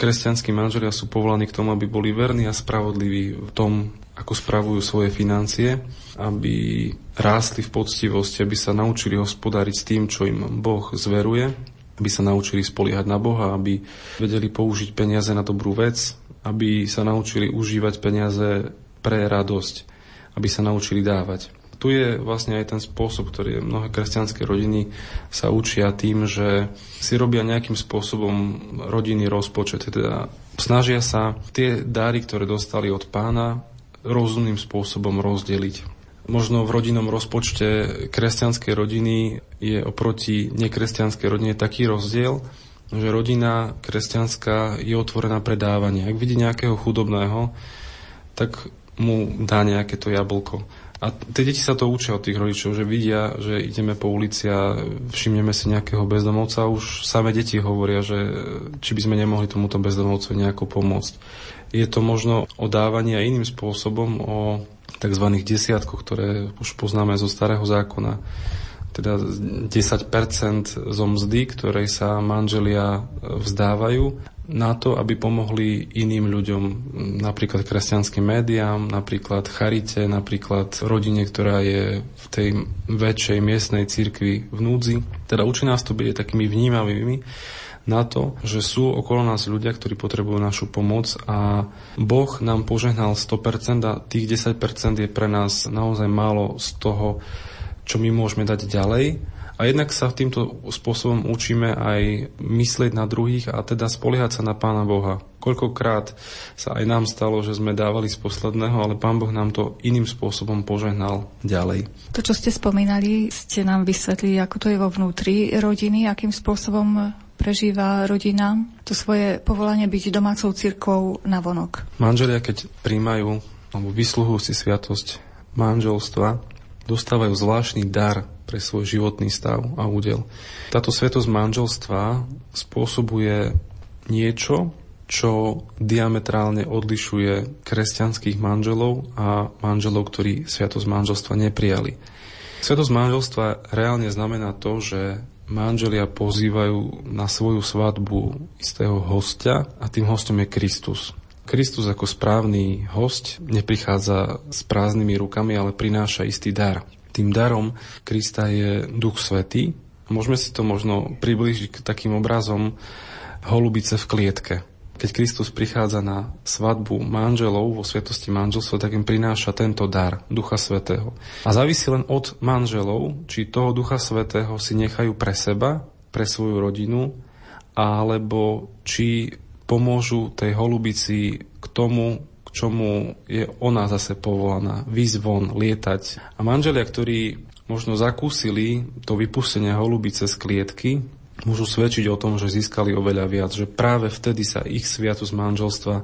Kresťanskí 0.00 0.48
manželia 0.48 0.88
sú 0.88 1.12
povolaní 1.12 1.44
k 1.44 1.52
tomu, 1.52 1.76
aby 1.76 1.84
boli 1.84 2.08
verní 2.16 2.48
a 2.48 2.56
spravodliví 2.56 3.36
v 3.36 3.52
tom, 3.52 3.92
ako 4.16 4.32
spravujú 4.32 4.80
svoje 4.80 5.12
financie, 5.12 5.76
aby 6.16 6.88
rástli 7.20 7.60
v 7.60 7.68
poctivosti, 7.68 8.40
aby 8.40 8.56
sa 8.56 8.72
naučili 8.72 9.20
hospodáriť 9.20 9.74
s 9.76 9.84
tým, 9.84 10.08
čo 10.08 10.24
im 10.24 10.64
Boh 10.64 10.88
zveruje, 10.96 11.52
aby 12.00 12.08
sa 12.08 12.24
naučili 12.24 12.64
spoliehať 12.64 13.04
na 13.04 13.20
Boha, 13.20 13.52
aby 13.52 13.84
vedeli 14.16 14.48
použiť 14.48 14.96
peniaze 14.96 15.36
na 15.36 15.44
dobrú 15.44 15.76
vec, 15.76 16.16
aby 16.48 16.88
sa 16.88 17.04
naučili 17.04 17.52
užívať 17.52 18.00
peniaze 18.00 18.72
pre 19.04 19.28
radosť, 19.28 19.74
aby 20.40 20.48
sa 20.48 20.64
naučili 20.64 21.04
dávať 21.04 21.59
tu 21.80 21.88
je 21.88 22.20
vlastne 22.20 22.60
aj 22.60 22.76
ten 22.76 22.80
spôsob, 22.80 23.32
ktorý 23.32 23.64
mnohé 23.64 23.88
kresťanské 23.88 24.44
rodiny 24.44 24.92
sa 25.32 25.48
učia 25.48 25.96
tým, 25.96 26.28
že 26.28 26.68
si 27.00 27.16
robia 27.16 27.40
nejakým 27.40 27.72
spôsobom 27.72 28.36
rodinný 28.84 29.32
rozpočet. 29.32 29.88
Teda 29.88 30.28
snažia 30.60 31.00
sa 31.00 31.40
tie 31.56 31.80
dáry, 31.80 32.20
ktoré 32.20 32.44
dostali 32.44 32.92
od 32.92 33.08
pána, 33.08 33.64
rozumným 34.04 34.60
spôsobom 34.60 35.24
rozdeliť. 35.24 35.88
Možno 36.28 36.68
v 36.68 36.70
rodinnom 36.76 37.08
rozpočte 37.08 38.06
kresťanskej 38.12 38.76
rodiny 38.76 39.40
je 39.58 39.80
oproti 39.80 40.52
nekresťanskej 40.52 41.26
rodine 41.32 41.56
taký 41.56 41.88
rozdiel, 41.88 42.44
že 42.92 43.08
rodina 43.08 43.72
kresťanská 43.80 44.84
je 44.84 44.94
otvorená 45.00 45.40
pre 45.40 45.56
dávanie. 45.56 46.04
Ak 46.04 46.20
vidí 46.20 46.36
nejakého 46.36 46.76
chudobného, 46.76 47.56
tak 48.36 48.68
mu 49.00 49.32
dá 49.48 49.64
nejaké 49.64 49.96
to 49.96 50.12
jablko 50.12 50.68
A 51.00 51.08
tie 51.08 51.48
deti 51.48 51.64
sa 51.64 51.72
to 51.72 51.88
učia 51.88 52.12
od 52.12 52.24
tých 52.28 52.36
rodičov, 52.36 52.76
že 52.76 52.84
vidia, 52.84 53.32
že 53.40 53.56
ideme 53.56 53.96
po 53.96 54.12
ulici 54.12 54.52
a 54.52 54.76
všimneme 55.16 55.48
si 55.56 55.72
nejakého 55.72 56.04
bezdomovca 56.04 56.68
už 56.68 57.08
same 57.08 57.32
deti 57.32 57.56
hovoria, 57.56 58.04
že 58.04 58.18
či 58.84 58.92
by 58.92 59.08
sme 59.08 59.16
nemohli 59.16 59.48
tomuto 59.48 59.80
bezdomovcovi 59.80 60.44
nejako 60.44 60.68
pomôcť. 60.68 61.12
Je 61.72 61.88
to 61.88 62.04
možno 62.04 62.44
o 62.60 62.66
dávaní 62.68 63.16
aj 63.16 63.26
iným 63.32 63.46
spôsobom, 63.48 64.20
o 64.20 64.38
tzv. 65.00 65.26
desiatkoch, 65.40 66.04
ktoré 66.04 66.52
už 66.60 66.76
poznáme 66.76 67.16
zo 67.16 67.32
starého 67.32 67.64
zákona 67.64 68.20
teda 68.90 69.22
10% 69.70 70.90
zo 70.90 71.04
mzdy, 71.06 71.40
ktorej 71.46 71.86
sa 71.86 72.18
manželia 72.18 73.06
vzdávajú 73.22 74.18
na 74.50 74.74
to, 74.74 74.98
aby 74.98 75.14
pomohli 75.14 75.86
iným 75.94 76.26
ľuďom, 76.26 76.62
napríklad 77.22 77.62
kresťanským 77.62 78.26
médiám, 78.26 78.90
napríklad 78.90 79.46
charite, 79.46 80.10
napríklad 80.10 80.74
rodine, 80.82 81.22
ktorá 81.22 81.62
je 81.62 82.02
v 82.02 82.26
tej 82.28 82.48
väčšej 82.90 83.38
miestnej 83.38 83.86
cirkvi 83.86 84.50
v 84.50 84.58
núdzi. 84.58 85.06
Teda 85.30 85.46
učí 85.46 85.64
nás 85.64 85.86
to 85.86 85.94
byť 85.94 86.18
takými 86.18 86.50
vnímavými 86.50 87.22
na 87.88 88.04
to, 88.04 88.36
že 88.44 88.60
sú 88.60 88.92
okolo 88.92 89.24
nás 89.24 89.48
ľudia, 89.48 89.72
ktorí 89.72 89.96
potrebujú 89.96 90.36
našu 90.36 90.68
pomoc 90.68 91.16
a 91.24 91.70
Boh 91.96 92.30
nám 92.44 92.68
požehnal 92.68 93.16
100% 93.16 93.80
a 93.88 94.02
tých 94.04 94.28
10% 94.36 95.00
je 95.00 95.08
pre 95.08 95.26
nás 95.30 95.64
naozaj 95.64 96.06
málo 96.10 96.60
z 96.60 96.76
toho, 96.76 97.24
čo 97.88 97.96
my 97.96 98.12
môžeme 98.12 98.44
dať 98.44 98.68
ďalej. 98.68 99.18
A 99.60 99.68
jednak 99.68 99.92
sa 99.92 100.08
týmto 100.08 100.64
spôsobom 100.72 101.28
učíme 101.28 101.76
aj 101.76 102.32
myslieť 102.40 102.96
na 102.96 103.04
druhých 103.04 103.52
a 103.52 103.60
teda 103.60 103.92
spoliehať 103.92 104.40
sa 104.40 104.42
na 104.42 104.56
Pána 104.56 104.88
Boha. 104.88 105.20
Koľkokrát 105.36 106.16
sa 106.56 106.80
aj 106.80 106.84
nám 106.88 107.04
stalo, 107.04 107.44
že 107.44 107.60
sme 107.60 107.76
dávali 107.76 108.08
z 108.08 108.16
posledného, 108.16 108.80
ale 108.80 108.96
Pán 108.96 109.20
Boh 109.20 109.28
nám 109.28 109.52
to 109.52 109.76
iným 109.84 110.08
spôsobom 110.08 110.64
požehnal 110.64 111.28
ďalej. 111.44 111.92
To, 112.16 112.24
čo 112.24 112.32
ste 112.32 112.48
spomínali, 112.48 113.28
ste 113.28 113.60
nám 113.60 113.84
vysvetlili, 113.84 114.40
ako 114.40 114.56
to 114.56 114.72
je 114.72 114.80
vo 114.80 114.88
vnútri 114.88 115.52
rodiny, 115.52 116.08
akým 116.08 116.32
spôsobom 116.32 117.12
prežíva 117.36 118.08
rodina 118.08 118.56
to 118.88 118.96
svoje 118.96 119.44
povolanie 119.44 119.92
byť 119.92 120.08
domácou 120.08 120.56
cirkvou 120.56 121.20
na 121.28 121.44
vonok. 121.44 121.84
Manželia, 122.00 122.40
keď 122.40 122.64
príjmajú 122.80 123.44
alebo 123.76 123.88
vysluhujú 123.92 124.40
si 124.40 124.52
sviatosť 124.56 125.20
manželstva, 125.52 126.59
dostávajú 126.88 127.34
zvláštny 127.36 127.88
dar 127.88 128.28
pre 128.48 128.58
svoj 128.58 128.86
životný 128.86 129.30
stav 129.30 129.62
a 129.78 129.86
údel. 129.86 130.26
Táto 130.74 130.90
svetosť 130.90 131.28
manželstva 131.30 132.26
spôsobuje 132.50 133.54
niečo, 134.10 134.74
čo 135.10 135.66
diametrálne 135.82 136.66
odlišuje 136.66 137.62
kresťanských 137.66 138.38
manželov 138.38 139.10
a 139.18 139.50
manželov, 139.58 140.06
ktorí 140.10 140.46
sviatosť 140.46 140.86
manželstva 140.86 141.34
neprijali. 141.50 141.98
Svetosť 142.62 142.90
manželstva 142.94 143.46
reálne 143.74 144.06
znamená 144.06 144.54
to, 144.54 144.78
že 144.78 145.24
manželia 145.50 146.06
pozývajú 146.06 147.10
na 147.10 147.26
svoju 147.26 147.58
svadbu 147.58 148.46
istého 148.62 149.02
hostia 149.02 149.66
a 149.82 149.90
tým 149.90 150.06
hostom 150.06 150.38
je 150.42 150.46
Kristus. 150.46 151.10
Kristus 151.50 151.90
ako 151.90 152.06
správny 152.06 152.86
host 152.94 153.42
neprichádza 153.42 154.38
s 154.54 154.62
prázdnymi 154.62 155.18
rukami, 155.18 155.58
ale 155.58 155.74
prináša 155.74 156.22
istý 156.22 156.54
dar. 156.54 156.86
Tým 157.10 157.34
darom 157.34 157.74
Krista 158.06 158.46
je 158.46 158.86
Duch 158.86 159.18
Svetý. 159.18 159.74
Môžeme 160.06 160.38
si 160.38 160.54
to 160.54 160.62
možno 160.62 161.18
priblížiť 161.18 161.74
k 161.74 161.78
takým 161.82 162.14
obrazom 162.14 162.78
holubice 163.42 163.98
v 163.98 164.06
klietke. 164.06 164.54
Keď 164.94 165.10
Kristus 165.10 165.50
prichádza 165.50 165.98
na 166.04 166.38
svadbu 166.46 167.02
manželov 167.02 167.74
vo 167.74 167.82
svetosti 167.82 168.30
manželstva, 168.30 168.86
tak 168.86 168.94
im 168.94 169.02
prináša 169.02 169.50
tento 169.50 169.90
dar 169.90 170.22
Ducha 170.30 170.54
Svetého. 170.54 171.18
A 171.42 171.50
závisí 171.50 171.90
len 171.90 172.06
od 172.06 172.38
manželov, 172.38 173.26
či 173.26 173.50
toho 173.50 173.74
Ducha 173.74 173.98
Svetého 173.98 174.54
si 174.62 174.78
nechajú 174.78 175.18
pre 175.18 175.34
seba, 175.34 175.82
pre 176.14 176.28
svoju 176.28 176.62
rodinu, 176.62 177.10
alebo 177.74 178.70
či 178.86 179.34
pomôžu 179.70 180.34
tej 180.34 180.58
holubici 180.58 181.38
k 181.38 181.66
tomu, 181.70 182.26
k 182.42 182.48
čomu 182.50 183.14
je 183.30 183.46
ona 183.62 183.86
zase 183.86 184.18
povolaná, 184.18 184.82
výsť 184.90 185.16
von, 185.22 185.54
lietať. 185.54 186.34
A 186.34 186.42
manželia, 186.42 186.82
ktorí 186.82 187.46
možno 187.70 187.94
zakúsili 187.94 188.90
to 189.06 189.14
vypustenie 189.14 189.70
holubice 189.70 190.26
z 190.26 190.34
klietky, 190.34 190.90
môžu 191.46 191.70
svedčiť 191.70 192.10
o 192.10 192.18
tom, 192.18 192.34
že 192.34 192.50
získali 192.50 192.90
oveľa 192.90 193.30
viac, 193.30 193.54
že 193.54 193.70
práve 193.70 194.10
vtedy 194.10 194.42
sa 194.42 194.66
ich 194.66 194.90
sviatus 194.90 195.30
manželstva 195.30 196.02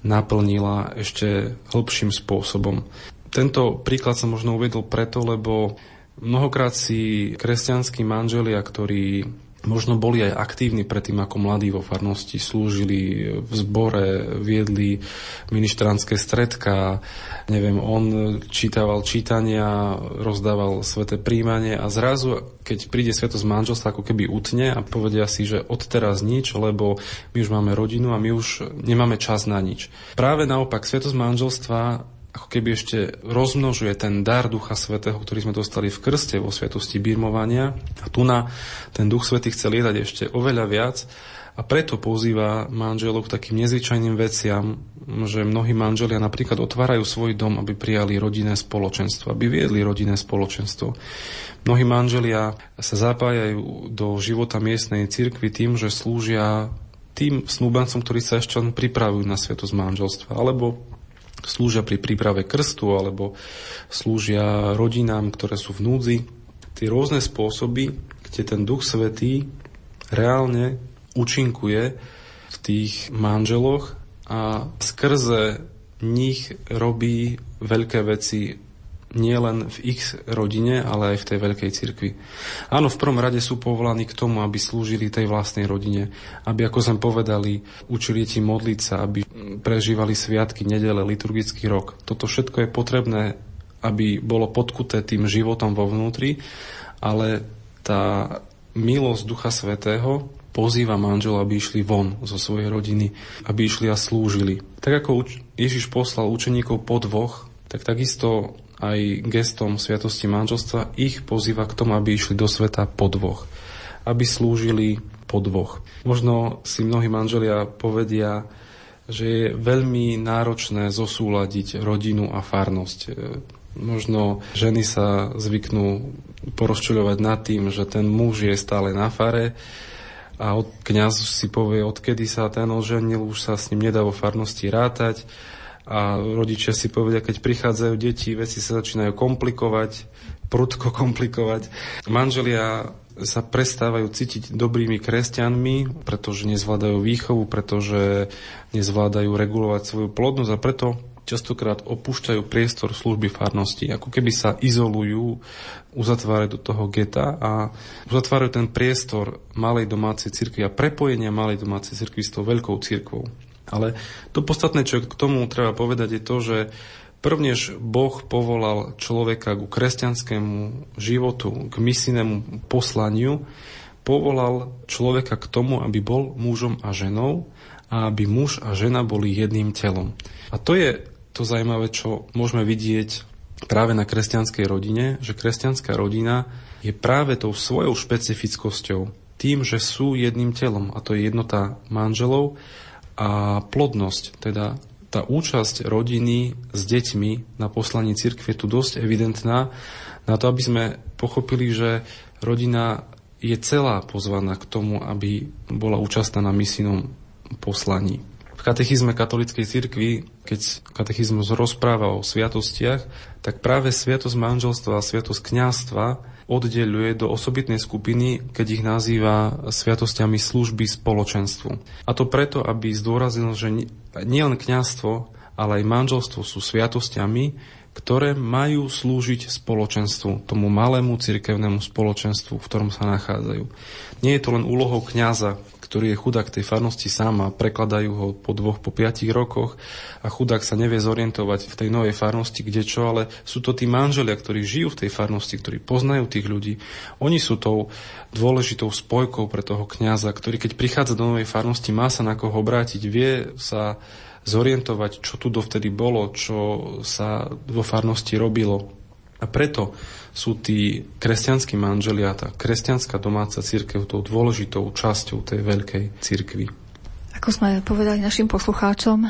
naplnila 0.00 0.96
ešte 0.96 1.60
hĺbším 1.76 2.08
spôsobom. 2.08 2.88
Tento 3.28 3.84
príklad 3.84 4.16
som 4.16 4.32
možno 4.32 4.56
uvedol 4.56 4.86
preto, 4.86 5.20
lebo 5.20 5.76
mnohokrát 6.22 6.72
si 6.72 7.32
kresťanskí 7.36 8.00
manželia, 8.00 8.62
ktorí 8.64 9.28
možno 9.64 10.00
boli 10.00 10.24
aj 10.24 10.36
aktívni 10.36 10.84
predtým 10.84 11.20
ako 11.20 11.36
mladí 11.40 11.68
vo 11.72 11.80
farnosti, 11.84 12.40
slúžili 12.40 13.28
v 13.40 13.52
zbore, 13.52 14.38
viedli 14.40 15.00
ministránske 15.50 16.16
stredka, 16.16 17.00
neviem, 17.48 17.76
on 17.80 18.38
čítaval 18.48 19.04
čítania, 19.04 19.96
rozdával 19.98 20.80
sveté 20.86 21.20
príjmanie 21.20 21.76
a 21.76 21.88
zrazu, 21.92 22.56
keď 22.64 22.88
príde 22.88 23.12
svetosť 23.12 23.44
manželstva, 23.44 23.92
ako 23.92 24.02
keby 24.04 24.24
utne 24.30 24.72
a 24.72 24.80
povedia 24.80 25.28
si, 25.28 25.44
že 25.44 25.60
odteraz 25.60 26.24
nič, 26.24 26.56
lebo 26.56 26.96
my 27.36 27.38
už 27.40 27.50
máme 27.52 27.76
rodinu 27.76 28.16
a 28.16 28.22
my 28.22 28.32
už 28.32 28.72
nemáme 28.72 29.20
čas 29.20 29.44
na 29.44 29.60
nič. 29.60 29.92
Práve 30.16 30.48
naopak, 30.48 30.88
svetosť 30.88 31.16
manželstva 31.16 31.80
ako 32.34 32.50
keby 32.50 32.74
ešte 32.74 32.98
rozmnožuje 33.22 33.94
ten 33.94 34.26
dar 34.26 34.50
Ducha 34.50 34.74
Svetého, 34.74 35.14
ktorý 35.14 35.46
sme 35.46 35.54
dostali 35.54 35.86
v 35.86 36.02
krste 36.02 36.42
vo 36.42 36.50
Svetosti 36.50 36.98
birmovania. 36.98 37.78
A 38.02 38.10
tu 38.10 38.26
na 38.26 38.50
ten 38.90 39.06
Duch 39.06 39.22
Svetý 39.22 39.54
chce 39.54 39.70
lietať 39.70 39.94
ešte 40.02 40.24
oveľa 40.34 40.66
viac 40.66 41.06
a 41.54 41.62
preto 41.62 42.02
pozýva 42.02 42.66
manželov 42.66 43.30
k 43.30 43.38
takým 43.38 43.62
nezvyčajným 43.62 44.18
veciam, 44.18 44.82
že 45.30 45.46
mnohí 45.46 45.70
manželia 45.70 46.18
napríklad 46.18 46.58
otvárajú 46.58 47.06
svoj 47.06 47.38
dom, 47.38 47.62
aby 47.62 47.78
prijali 47.78 48.18
rodinné 48.18 48.58
spoločenstvo, 48.58 49.30
aby 49.30 49.46
viedli 49.46 49.86
rodinné 49.86 50.18
spoločenstvo. 50.18 50.98
Mnohí 51.62 51.86
manželia 51.86 52.58
sa 52.74 52.96
zapájajú 52.98 53.94
do 53.94 54.18
života 54.18 54.58
miestnej 54.58 55.06
cirkvi 55.06 55.54
tým, 55.54 55.78
že 55.78 55.94
slúžia 55.94 56.74
tým 57.14 57.46
snúbancom, 57.46 58.02
ktorí 58.02 58.18
sa 58.18 58.42
ešte 58.42 58.58
len 58.58 58.74
pripravujú 58.74 59.22
na 59.22 59.38
svetosť 59.38 59.70
manželstva, 59.70 60.34
alebo 60.34 60.82
slúžia 61.46 61.84
pri 61.84 62.00
príprave 62.00 62.42
krstu 62.44 62.96
alebo 62.96 63.36
slúžia 63.88 64.72
rodinám, 64.74 65.30
ktoré 65.32 65.56
sú 65.60 65.76
v 65.76 65.84
núdzi. 65.84 66.16
Tie 66.74 66.90
rôzne 66.90 67.22
spôsoby, 67.22 67.94
kde 68.26 68.42
ten 68.42 68.66
Duch 68.66 68.82
Svetý 68.82 69.46
reálne 70.10 70.80
účinkuje 71.14 71.82
v 72.50 72.56
tých 72.60 73.08
manželoch 73.14 73.94
a 74.26 74.72
skrze 74.80 75.62
nich 76.02 76.52
robí 76.68 77.38
veľké 77.62 78.00
veci 78.04 78.63
nie 79.14 79.34
len 79.38 79.70
v 79.70 79.94
ich 79.94 80.02
rodine, 80.26 80.82
ale 80.82 81.14
aj 81.14 81.18
v 81.22 81.28
tej 81.30 81.38
veľkej 81.38 81.70
cirkvi. 81.70 82.10
Áno, 82.68 82.90
v 82.90 83.00
prvom 83.00 83.18
rade 83.22 83.38
sú 83.38 83.56
povolaní 83.58 84.04
k 84.04 84.18
tomu, 84.18 84.42
aby 84.42 84.58
slúžili 84.58 85.10
tej 85.10 85.30
vlastnej 85.30 85.64
rodine, 85.64 86.10
aby, 86.44 86.66
ako 86.66 86.78
sme 86.82 87.02
povedali, 87.02 87.62
učili 87.88 88.26
ti 88.26 88.42
modliť 88.42 88.78
sa, 88.82 89.06
aby 89.06 89.22
prežívali 89.62 90.12
sviatky, 90.12 90.66
nedele, 90.66 91.06
liturgický 91.06 91.70
rok. 91.70 91.98
Toto 92.02 92.26
všetko 92.26 92.66
je 92.66 92.68
potrebné, 92.68 93.22
aby 93.80 94.18
bolo 94.18 94.50
podkuté 94.50 95.06
tým 95.06 95.30
životom 95.30 95.76
vo 95.78 95.86
vnútri, 95.86 96.42
ale 96.98 97.44
tá 97.84 98.40
milosť 98.74 99.22
Ducha 99.28 99.50
Svetého 99.54 100.26
pozýva 100.54 100.94
manžela, 100.94 101.42
aby 101.42 101.58
išli 101.58 101.82
von 101.82 102.16
zo 102.22 102.38
svojej 102.38 102.70
rodiny, 102.70 103.12
aby 103.44 103.66
išli 103.66 103.90
a 103.90 103.98
slúžili. 103.98 104.62
Tak 104.78 105.04
ako 105.04 105.26
Ježiš 105.58 105.90
poslal 105.90 106.30
učeníkov 106.30 106.86
po 106.86 107.02
dvoch, 107.02 107.50
tak 107.66 107.82
takisto 107.82 108.54
aj 108.82 109.22
gestom 109.30 109.78
Sviatosti 109.78 110.26
manželstva 110.26 110.94
ich 110.98 111.22
pozýva 111.22 111.66
k 111.66 111.76
tomu, 111.76 111.94
aby 111.94 112.14
išli 112.14 112.34
do 112.34 112.50
sveta 112.50 112.90
po 112.90 113.06
dvoch. 113.06 113.46
Aby 114.02 114.26
slúžili 114.26 114.98
po 115.30 115.38
dvoch. 115.38 115.82
Možno 116.02 116.64
si 116.66 116.82
mnohí 116.84 117.06
manželia 117.06 117.64
povedia, 117.66 118.44
že 119.04 119.24
je 119.26 119.44
veľmi 119.52 120.16
náročné 120.20 120.88
zosúľadiť 120.88 121.80
rodinu 121.80 122.32
a 122.32 122.40
farnosť. 122.40 123.00
Možno 123.74 124.40
ženy 124.54 124.86
sa 124.86 125.34
zvyknú 125.34 126.14
porozčuľovať 126.54 127.18
nad 127.20 127.40
tým, 127.42 127.68
že 127.68 127.84
ten 127.84 128.06
muž 128.06 128.46
je 128.46 128.54
stále 128.54 128.94
na 128.94 129.10
fare 129.10 129.56
a 130.38 130.54
od, 130.58 130.66
si 131.14 131.46
povie, 131.46 131.82
odkedy 131.82 132.26
sa 132.26 132.50
ten 132.50 132.66
oženil, 132.66 133.22
už 133.22 133.38
sa 133.38 133.54
s 133.54 133.70
ním 133.70 133.90
nedá 133.90 134.02
vo 134.02 134.10
farnosti 134.10 134.66
rátať 134.66 135.22
a 135.84 136.16
rodičia 136.16 136.72
si 136.72 136.88
povedia, 136.88 137.20
keď 137.20 137.44
prichádzajú 137.44 137.94
deti, 138.00 138.32
veci 138.32 138.58
sa 138.64 138.80
začínajú 138.80 139.12
komplikovať, 139.12 140.08
prudko 140.48 140.88
komplikovať. 140.88 141.68
Manželia 142.08 142.96
sa 143.14 143.46
prestávajú 143.46 144.10
cítiť 144.10 144.56
dobrými 144.56 144.98
kresťanmi, 144.98 146.02
pretože 146.02 146.50
nezvládajú 146.50 146.98
výchovu, 146.98 147.46
pretože 147.46 148.32
nezvládajú 148.74 149.30
regulovať 149.30 149.82
svoju 149.86 150.08
plodnosť 150.10 150.50
a 150.50 150.58
preto 150.58 150.86
častokrát 151.24 151.80
opúšťajú 151.84 152.42
priestor 152.44 152.92
služby 152.92 153.32
farnosti, 153.32 153.88
ako 153.88 154.12
keby 154.12 154.30
sa 154.34 154.56
izolujú, 154.60 155.40
uzatvárajú 155.96 156.58
do 156.58 156.60
toho 156.60 156.84
geta 156.92 157.38
a 157.40 157.52
uzatvárajú 158.10 158.60
ten 158.60 158.66
priestor 158.68 159.40
malej 159.56 159.88
domácej 159.88 160.34
cirkvi 160.34 160.66
a 160.66 160.72
prepojenia 160.72 161.32
malej 161.32 161.64
domácej 161.64 161.96
cirkvi 161.96 162.20
s 162.20 162.32
tou 162.32 162.44
veľkou 162.44 162.76
cirkvou. 162.82 163.24
Ale 163.74 163.98
to 164.30 164.46
podstatné, 164.46 164.86
čo 164.86 165.02
k 165.02 165.18
tomu 165.18 165.42
treba 165.50 165.74
povedať, 165.74 166.14
je 166.14 166.22
to, 166.22 166.36
že 166.38 166.58
Prvnež 167.24 167.80
Boh 167.80 168.20
povolal 168.20 169.00
človeka 169.00 169.56
ku 169.56 169.64
kresťanskému 169.64 170.92
životu, 171.00 171.72
k 171.72 171.74
misijnému 171.80 172.68
poslaniu, 172.68 173.48
povolal 174.04 174.76
človeka 174.84 175.40
k 175.40 175.48
tomu, 175.48 175.80
aby 175.80 176.04
bol 176.04 176.36
mužom 176.36 176.84
a 176.84 176.92
ženou 176.92 177.48
a 177.88 178.12
aby 178.12 178.28
muž 178.28 178.60
a 178.60 178.76
žena 178.76 179.08
boli 179.08 179.32
jedným 179.32 179.72
telom. 179.72 180.12
A 180.52 180.60
to 180.60 180.76
je 180.76 181.00
to 181.32 181.48
zaujímavé, 181.48 181.88
čo 181.88 182.28
môžeme 182.36 182.60
vidieť 182.60 183.24
práve 183.72 183.96
na 183.96 184.04
kresťanskej 184.04 184.68
rodine, 184.68 185.16
že 185.24 185.32
kresťanská 185.32 185.96
rodina 185.96 186.52
je 186.84 186.92
práve 186.92 187.40
tou 187.40 187.56
svojou 187.56 187.96
špecifickosťou, 187.96 189.08
tým, 189.40 189.64
že 189.64 189.80
sú 189.80 190.12
jedným 190.12 190.52
telom, 190.52 190.92
a 190.92 191.00
to 191.00 191.16
je 191.16 191.24
jednota 191.24 191.80
manželov 191.88 192.60
a 193.14 193.62
plodnosť, 193.62 194.42
teda 194.42 194.78
tá 195.14 195.22
účasť 195.22 195.86
rodiny 195.86 196.58
s 196.74 196.80
deťmi 196.82 197.62
na 197.62 197.70
poslaní 197.70 198.18
cirkvi 198.18 198.50
je 198.50 198.58
tu 198.58 198.66
dosť 198.66 198.98
evidentná 198.98 199.70
na 200.26 200.34
to, 200.34 200.50
aby 200.50 200.62
sme 200.62 200.84
pochopili, 201.14 201.70
že 201.70 202.02
rodina 202.42 203.06
je 203.38 203.54
celá 203.60 204.02
pozvaná 204.02 204.58
k 204.58 204.66
tomu, 204.66 204.98
aby 204.98 205.52
bola 205.70 206.00
účastná 206.02 206.42
na 206.42 206.50
misijnom 206.50 207.14
poslaní. 207.62 208.24
V 208.56 208.62
katechizme 208.64 209.12
katolíckej 209.12 209.68
cirkvi, 209.68 210.26
keď 210.48 210.82
katechizmus 210.96 211.52
rozpráva 211.52 212.16
o 212.16 212.24
sviatostiach, 212.24 213.04
tak 213.44 213.60
práve 213.60 213.92
sviatosť 213.92 214.34
manželstva 214.34 214.98
a 214.98 215.04
sviatosť 215.04 215.40
kňazstva 215.44 216.06
oddeľuje 216.44 217.24
do 217.24 217.26
osobitnej 217.32 217.80
skupiny, 217.80 218.44
keď 218.52 218.66
ich 218.68 218.82
nazýva 218.84 219.64
sviatosťami 219.68 220.36
služby 220.36 220.84
spoločenstvu. 220.84 221.70
A 222.04 222.10
to 222.12 222.28
preto, 222.28 222.60
aby 222.60 222.92
zdôraznil, 222.92 223.56
že 223.56 223.88
nielen 224.20 224.60
kňazstvo, 224.60 225.32
ale 225.54 225.80
aj 225.80 225.84
manželstvo 225.88 226.42
sú 226.44 226.58
sviatosťami, 226.60 227.54
ktoré 227.94 228.34
majú 228.34 228.90
slúžiť 228.90 229.46
spoločenstvu, 229.46 230.50
tomu 230.50 230.66
malému 230.66 231.14
cirkevnému 231.14 231.78
spoločenstvu, 231.78 232.58
v 232.58 232.66
ktorom 232.66 232.90
sa 232.90 233.06
nachádzajú. 233.06 233.70
Nie 234.26 234.34
je 234.36 234.42
to 234.42 234.50
len 234.50 234.66
úlohou 234.66 234.98
kňaza, 234.98 235.62
ktorý 235.84 236.16
je 236.16 236.20
chudák 236.20 236.48
tej 236.48 236.64
farnosti 236.64 237.12
sám 237.12 237.44
a 237.44 237.52
prekladajú 237.52 238.10
ho 238.16 238.28
po 238.32 238.56
dvoch, 238.56 238.80
po 238.80 238.88
piatich 238.88 239.28
rokoch 239.28 239.76
a 240.24 240.32
chudák 240.32 240.64
sa 240.64 240.80
nevie 240.80 240.96
zorientovať 240.96 241.68
v 241.68 241.74
tej 241.76 241.88
novej 241.92 242.16
farnosti, 242.16 242.64
kde 242.64 242.80
čo, 242.80 243.12
ale 243.12 243.28
sú 243.44 243.60
to 243.60 243.76
tí 243.76 243.84
manželia, 243.84 244.32
ktorí 244.32 244.64
žijú 244.64 244.96
v 244.96 245.04
tej 245.04 245.10
farnosti, 245.12 245.60
ktorí 245.60 245.84
poznajú 245.84 246.24
tých 246.24 246.48
ľudí. 246.48 246.80
Oni 247.20 247.36
sú 247.36 247.60
tou 247.60 247.92
dôležitou 248.32 248.88
spojkou 248.88 249.44
pre 249.52 249.60
toho 249.60 249.84
kňaza, 249.84 250.32
ktorý 250.32 250.56
keď 250.56 250.72
prichádza 250.80 251.12
do 251.12 251.36
novej 251.36 251.44
farnosti, 251.44 251.92
má 251.92 252.08
sa 252.08 252.24
na 252.24 252.32
koho 252.32 252.56
obrátiť, 252.64 253.02
vie 253.04 253.52
sa 253.60 254.00
zorientovať, 254.44 255.24
čo 255.24 255.40
tu 255.40 255.48
dovtedy 255.52 255.88
bolo, 255.88 256.30
čo 256.32 256.56
sa 257.04 257.48
vo 257.48 257.82
farnosti 257.84 258.36
robilo. 258.36 258.93
A 259.44 259.46
preto 259.46 259.92
sú 260.32 260.56
tí 260.56 261.04
kresťanskí 261.20 261.76
manželia, 261.76 262.32
tá 262.32 262.48
kresťanská 262.48 263.20
domáca 263.20 263.60
církev 263.60 264.08
tou 264.08 264.24
dôležitou 264.24 264.88
časťou 264.88 265.44
tej 265.44 265.60
veľkej 265.60 266.04
církvy. 266.24 266.72
Ako 267.36 267.52
sme 267.52 267.84
povedali 267.84 268.24
našim 268.24 268.48
poslucháčom, 268.48 269.28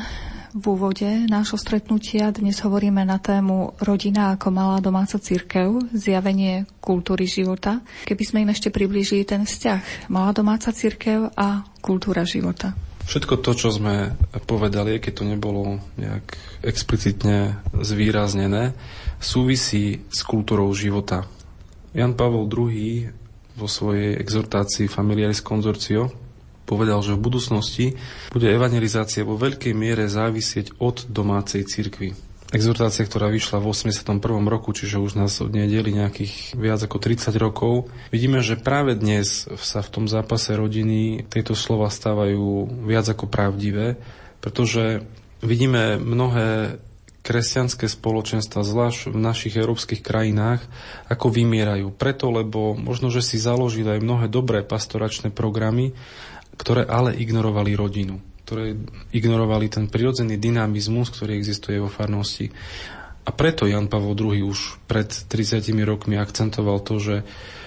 v 0.55 0.71
úvode 0.71 1.27
nášho 1.27 1.59
stretnutia 1.59 2.31
dnes 2.31 2.63
hovoríme 2.63 3.03
na 3.03 3.19
tému 3.19 3.75
rodina 3.83 4.39
ako 4.39 4.55
malá 4.55 4.79
domáca 4.79 5.19
církev, 5.19 5.91
zjavenie 5.91 6.63
kultúry 6.79 7.27
života. 7.27 7.83
Keby 8.07 8.23
sme 8.23 8.47
im 8.47 8.55
ešte 8.55 8.71
priblížili 8.71 9.27
ten 9.27 9.43
vzťah 9.43 10.07
malá 10.07 10.31
domáca 10.31 10.71
církev 10.71 11.27
a 11.35 11.67
kultúra 11.83 12.23
života. 12.23 12.71
Všetko 13.05 13.43
to, 13.43 13.51
čo 13.51 13.69
sme 13.69 14.15
povedali, 14.47 14.97
keď 14.97 15.13
to 15.13 15.23
nebolo 15.27 15.77
nejak 15.99 16.39
explicitne 16.63 17.61
zvýraznené, 17.75 18.73
súvisí 19.25 20.05
s 20.13 20.21
kultúrou 20.21 20.69
života. 20.77 21.25
Jan 21.97 22.13
Pavel 22.13 22.45
II 22.45 23.09
vo 23.57 23.65
svojej 23.65 24.21
exhortácii 24.21 24.85
Familiaris 24.85 25.41
Consortio 25.41 26.13
povedal, 26.69 27.01
že 27.01 27.17
v 27.17 27.23
budúcnosti 27.25 27.85
bude 28.29 28.49
evangelizácia 28.49 29.25
vo 29.25 29.37
veľkej 29.37 29.73
miere 29.73 30.05
závisieť 30.05 30.77
od 30.77 31.09
domácej 31.09 31.65
cirkvi. 31.65 32.13
Exhortácia, 32.53 33.01
ktorá 33.01 33.33
vyšla 33.33 33.57
v 33.57 33.73
81. 33.73 34.21
roku, 34.45 34.69
čiže 34.69 35.01
už 35.01 35.17
nás 35.17 35.41
od 35.41 35.49
nej 35.49 35.65
nejakých 35.65 36.53
viac 36.53 36.77
ako 36.77 37.01
30 37.01 37.33
rokov. 37.41 37.89
Vidíme, 38.13 38.45
že 38.45 38.53
práve 38.53 38.93
dnes 38.93 39.49
sa 39.57 39.81
v 39.81 39.89
tom 39.89 40.05
zápase 40.05 40.53
rodiny 40.53 41.25
tieto 41.25 41.57
slova 41.57 41.89
stávajú 41.89 42.69
viac 42.85 43.09
ako 43.09 43.25
pravdivé, 43.25 43.97
pretože 44.45 45.01
vidíme 45.41 45.97
mnohé 45.97 46.77
kresťanské 47.25 47.89
spoločenstva, 47.89 48.61
zvlášť 48.61 49.09
v 49.09 49.17
našich 49.17 49.57
európskych 49.57 50.05
krajinách, 50.05 50.61
ako 51.09 51.33
vymierajú. 51.33 51.89
Preto, 51.97 52.29
lebo 52.29 52.77
možno, 52.77 53.09
že 53.09 53.25
si 53.25 53.41
založili 53.41 53.97
aj 53.97 54.05
mnohé 54.05 54.25
dobré 54.29 54.61
pastoračné 54.61 55.33
programy, 55.33 55.97
ktoré 56.61 56.85
ale 56.85 57.17
ignorovali 57.17 57.73
rodinu 57.73 58.21
ktoré 58.45 58.77
ignorovali 59.09 59.73
ten 59.73 59.89
prirodzený 59.89 60.37
dynamizmus, 60.37 61.09
ktorý 61.09 61.33
existuje 61.33 61.81
vo 61.81 61.89
farnosti. 61.89 62.53
A 63.25 63.33
preto 63.33 63.65
Jan 63.65 63.89
Pavel 63.89 64.13
II 64.13 64.53
už 64.53 64.85
pred 64.85 65.09
30 65.09 65.65
rokmi 65.81 66.13
akcentoval 66.21 66.85
to, 66.85 67.01
že 67.01 67.15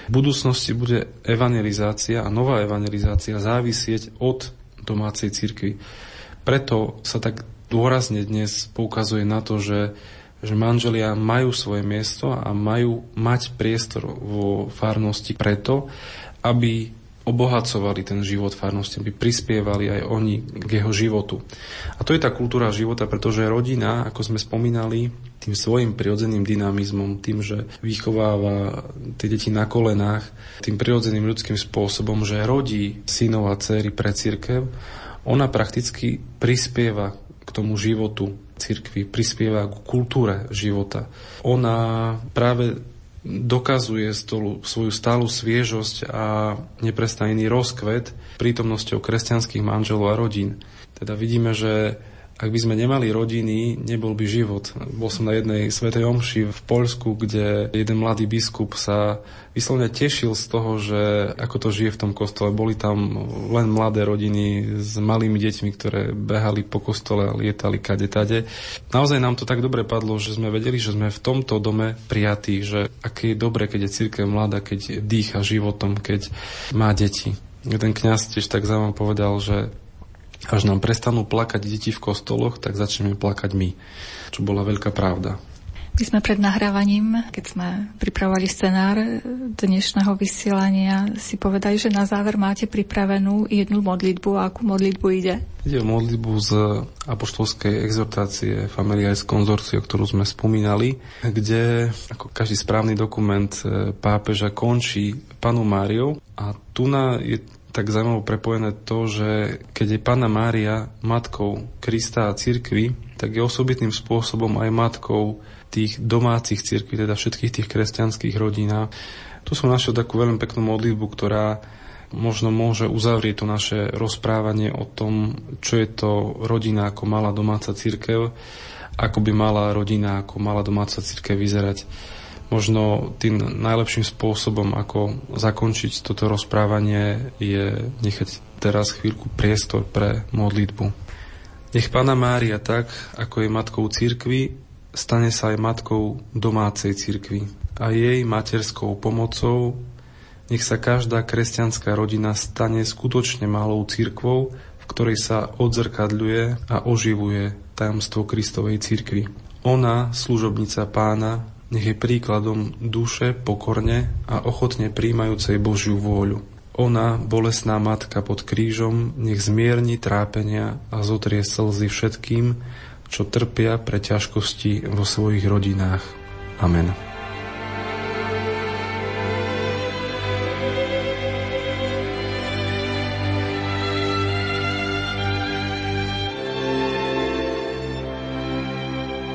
v 0.06 0.10
budúcnosti 0.14 0.78
bude 0.78 1.10
evangelizácia 1.26 2.22
a 2.22 2.30
nová 2.30 2.62
evangelizácia 2.62 3.42
závisieť 3.42 4.22
od 4.22 4.54
domácej 4.86 5.34
cirkvi. 5.34 5.82
Preto 6.46 7.02
sa 7.02 7.18
tak 7.18 7.42
dôrazne 7.68 8.24
dnes 8.24 8.68
poukazuje 8.72 9.24
na 9.28 9.44
to, 9.44 9.60
že, 9.60 9.94
že 10.40 10.54
manželia 10.56 11.12
majú 11.14 11.52
svoje 11.52 11.84
miesto 11.84 12.32
a 12.32 12.50
majú 12.56 13.04
mať 13.14 13.54
priestor 13.54 14.08
vo 14.08 14.72
farnosti 14.72 15.36
preto, 15.36 15.92
aby 16.42 16.98
obohacovali 17.28 18.00
ten 18.08 18.24
život 18.24 18.56
farnosti, 18.56 19.04
aby 19.04 19.12
prispievali 19.12 19.92
aj 19.92 20.00
oni 20.08 20.40
k 20.40 20.80
jeho 20.80 20.92
životu. 20.96 21.44
A 22.00 22.02
to 22.02 22.16
je 22.16 22.24
tá 22.24 22.32
kultúra 22.32 22.72
života, 22.72 23.04
pretože 23.04 23.44
rodina, 23.44 24.08
ako 24.08 24.32
sme 24.32 24.38
spomínali, 24.40 25.12
tým 25.36 25.52
svojim 25.52 25.92
prirodzeným 25.92 26.40
dynamizmom, 26.40 27.20
tým, 27.20 27.44
že 27.44 27.68
vychováva 27.84 28.88
tie 29.20 29.28
deti 29.28 29.52
na 29.52 29.68
kolenách, 29.68 30.24
tým 30.64 30.80
prirodzeným 30.80 31.28
ľudským 31.28 31.60
spôsobom, 31.60 32.24
že 32.24 32.48
rodí 32.48 33.04
synov 33.04 33.52
a 33.52 33.60
dcery 33.60 33.92
pre 33.92 34.16
církev, 34.16 34.64
ona 35.28 35.52
prakticky 35.52 36.16
prispieva 36.40 37.12
k 37.48 37.54
tomu 37.56 37.80
životu 37.80 38.36
cirkvi, 38.60 39.08
prispieva 39.08 39.64
k 39.64 39.80
kultúre 39.88 40.44
života. 40.52 41.08
Ona 41.40 42.20
práve 42.36 42.84
dokazuje 43.24 44.12
stolu, 44.12 44.60
svoju 44.62 44.92
stálu 44.92 45.26
sviežosť 45.26 45.96
a 46.12 46.56
neprestajný 46.84 47.48
rozkvet 47.48 48.12
prítomnosťou 48.36 49.00
kresťanských 49.00 49.64
manželov 49.64 50.12
a 50.12 50.18
rodín. 50.20 50.60
Teda 50.92 51.16
vidíme, 51.16 51.56
že 51.56 51.96
ak 52.38 52.54
by 52.54 52.58
sme 52.62 52.78
nemali 52.78 53.10
rodiny, 53.10 53.82
nebol 53.82 54.14
by 54.14 54.22
život. 54.22 54.70
Bol 54.94 55.10
som 55.10 55.26
na 55.26 55.34
jednej 55.34 55.74
svetej 55.74 56.06
omši 56.06 56.40
v 56.54 56.60
Poľsku, 56.70 57.18
kde 57.18 57.66
jeden 57.74 57.98
mladý 57.98 58.30
biskup 58.30 58.78
sa 58.78 59.18
vyslovne 59.58 59.90
tešil 59.90 60.38
z 60.38 60.44
toho, 60.46 60.78
že 60.78 61.34
ako 61.34 61.56
to 61.58 61.68
žije 61.74 61.98
v 61.98 62.00
tom 62.06 62.12
kostole. 62.14 62.54
Boli 62.54 62.78
tam 62.78 63.26
len 63.50 63.66
mladé 63.66 64.06
rodiny 64.06 64.78
s 64.78 65.02
malými 65.02 65.34
deťmi, 65.34 65.70
ktoré 65.74 66.14
behali 66.14 66.62
po 66.62 66.78
kostole 66.78 67.26
a 67.26 67.34
lietali 67.34 67.82
kade 67.82 68.06
tade. 68.06 68.46
Naozaj 68.94 69.18
nám 69.18 69.34
to 69.34 69.42
tak 69.42 69.58
dobre 69.58 69.82
padlo, 69.82 70.14
že 70.22 70.38
sme 70.38 70.54
vedeli, 70.54 70.78
že 70.78 70.94
sme 70.94 71.10
v 71.10 71.18
tomto 71.18 71.58
dome 71.58 71.98
prijatí, 72.06 72.62
že 72.62 72.86
aké 73.02 73.34
je 73.34 73.36
dobre, 73.36 73.66
keď 73.66 73.90
je 73.90 73.94
církev 73.98 74.30
mladá, 74.30 74.62
keď 74.62 75.02
dýcha 75.02 75.42
životom, 75.42 75.98
keď 75.98 76.30
má 76.70 76.94
deti. 76.94 77.34
Ten 77.66 77.90
kňaz 77.90 78.38
tiež 78.38 78.46
tak 78.46 78.62
za 78.62 78.78
povedal, 78.94 79.42
že 79.42 79.74
až 80.46 80.62
nám 80.68 80.78
prestanú 80.78 81.26
plakať 81.26 81.66
deti 81.66 81.90
v 81.90 81.98
kostoloch, 81.98 82.62
tak 82.62 82.78
začneme 82.78 83.18
plakať 83.18 83.50
my, 83.58 83.74
čo 84.30 84.46
bola 84.46 84.62
veľká 84.62 84.94
pravda. 84.94 85.40
My 85.98 86.06
sme 86.06 86.22
pred 86.22 86.38
nahrávaním, 86.38 87.26
keď 87.34 87.44
sme 87.58 87.68
pripravovali 87.98 88.46
scenár 88.46 89.02
dnešného 89.58 90.14
vysielania, 90.14 91.10
si 91.18 91.34
povedali, 91.34 91.74
že 91.74 91.90
na 91.90 92.06
záver 92.06 92.38
máte 92.38 92.70
pripravenú 92.70 93.50
jednu 93.50 93.82
modlitbu. 93.82 94.30
A 94.38 94.46
akú 94.46 94.62
modlitbu 94.62 95.06
ide? 95.10 95.42
Ide 95.66 95.82
o 95.82 95.90
modlitbu 95.90 96.32
z 96.38 96.50
apoštolskej 97.02 97.82
exhortácie 97.82 98.70
Familiaris 98.70 99.26
Consortio, 99.26 99.82
ktorú 99.82 100.06
sme 100.06 100.22
spomínali, 100.22 101.02
kde 101.26 101.90
ako 102.14 102.30
každý 102.30 102.54
správny 102.54 102.94
dokument 102.94 103.50
e, 103.66 103.90
pápeža 103.90 104.54
končí 104.54 105.18
panu 105.42 105.66
Máriou 105.66 106.22
a 106.38 106.54
tu 106.70 106.86
na 106.86 107.18
je 107.18 107.42
tak 107.72 107.92
zaujímavé 107.92 108.24
prepojené 108.24 108.70
to, 108.72 109.04
že 109.04 109.60
keď 109.76 109.86
je 109.96 110.04
Pána 110.04 110.28
Mária 110.28 110.88
matkou 111.04 111.68
Krista 111.78 112.32
a 112.32 112.36
cirkvi, 112.36 112.96
tak 113.20 113.36
je 113.36 113.42
osobitným 113.44 113.92
spôsobom 113.92 114.56
aj 114.62 114.70
matkou 114.72 115.44
tých 115.68 116.00
domácich 116.00 116.64
cirkví, 116.64 116.96
teda 116.96 117.12
všetkých 117.12 117.60
tých 117.60 117.68
kresťanských 117.68 118.34
rodín. 118.40 118.72
Tu 119.44 119.52
som 119.52 119.68
našiel 119.68 119.92
takú 119.92 120.16
veľmi 120.16 120.40
peknú 120.40 120.64
modlitbu, 120.64 121.06
ktorá 121.12 121.60
možno 122.12 122.48
môže 122.48 122.88
uzavrieť 122.88 123.44
to 123.44 123.46
naše 123.46 123.78
rozprávanie 123.92 124.72
o 124.72 124.88
tom, 124.88 125.36
čo 125.60 125.76
je 125.76 125.88
to 125.92 126.40
rodina 126.48 126.88
ako 126.88 127.04
malá 127.04 127.36
domáca 127.36 127.76
církev, 127.76 128.32
ako 128.96 129.18
by 129.20 129.32
mala 129.36 129.76
rodina 129.76 130.24
ako 130.24 130.40
malá 130.40 130.64
domáca 130.64 131.04
církev 131.04 131.36
vyzerať. 131.36 131.84
Možno 132.48 133.12
tým 133.20 133.60
najlepším 133.60 134.08
spôsobom, 134.08 134.72
ako 134.72 135.20
zakončiť 135.36 136.00
toto 136.00 136.32
rozprávanie, 136.32 137.32
je 137.36 137.92
nechať 138.00 138.40
teraz 138.56 138.96
chvíľku 138.96 139.28
priestor 139.36 139.84
pre 139.84 140.24
modlitbu. 140.32 140.88
Nech 141.76 141.92
Pana 141.92 142.16
Mária 142.16 142.56
tak, 142.56 142.88
ako 143.20 143.44
je 143.44 143.48
matkou 143.52 143.84
církvy, 143.84 144.56
stane 144.96 145.28
sa 145.28 145.52
aj 145.52 145.60
matkou 145.60 146.24
domácej 146.32 146.96
církvy 146.96 147.44
a 147.76 147.92
jej 147.92 148.24
materskou 148.24 148.96
pomocou 148.96 149.76
nech 150.48 150.64
sa 150.64 150.80
každá 150.80 151.20
kresťanská 151.28 151.92
rodina 151.92 152.32
stane 152.32 152.80
skutočne 152.80 153.44
malou 153.44 153.84
církvou, 153.84 154.56
v 154.56 154.84
ktorej 154.88 155.20
sa 155.20 155.52
odzrkadľuje 155.60 156.72
a 156.72 156.76
oživuje 156.88 157.52
tajomstvo 157.76 158.24
Kristovej 158.24 158.80
církvy. 158.80 159.28
Ona, 159.68 160.16
služobnica 160.16 160.88
pána, 160.88 161.44
nech 161.68 161.84
je 161.84 161.96
príkladom 161.96 162.72
duše 162.80 163.36
pokorne 163.36 164.08
a 164.24 164.40
ochotne 164.40 164.88
príjmajúcej 164.88 165.60
Božiu 165.60 166.00
vôľu. 166.00 166.40
Ona, 166.78 167.18
bolesná 167.18 167.82
matka 167.82 168.22
pod 168.22 168.46
krížom, 168.46 169.18
nech 169.18 169.42
zmierni 169.42 169.98
trápenia 169.98 170.78
a 170.94 171.02
zotrie 171.02 171.42
slzy 171.42 171.90
všetkým, 171.90 172.54
čo 173.10 173.26
trpia 173.26 173.82
pre 173.82 173.98
ťažkosti 173.98 174.86
vo 174.86 175.02
svojich 175.02 175.42
rodinách. 175.42 176.06
Amen. 176.62 177.17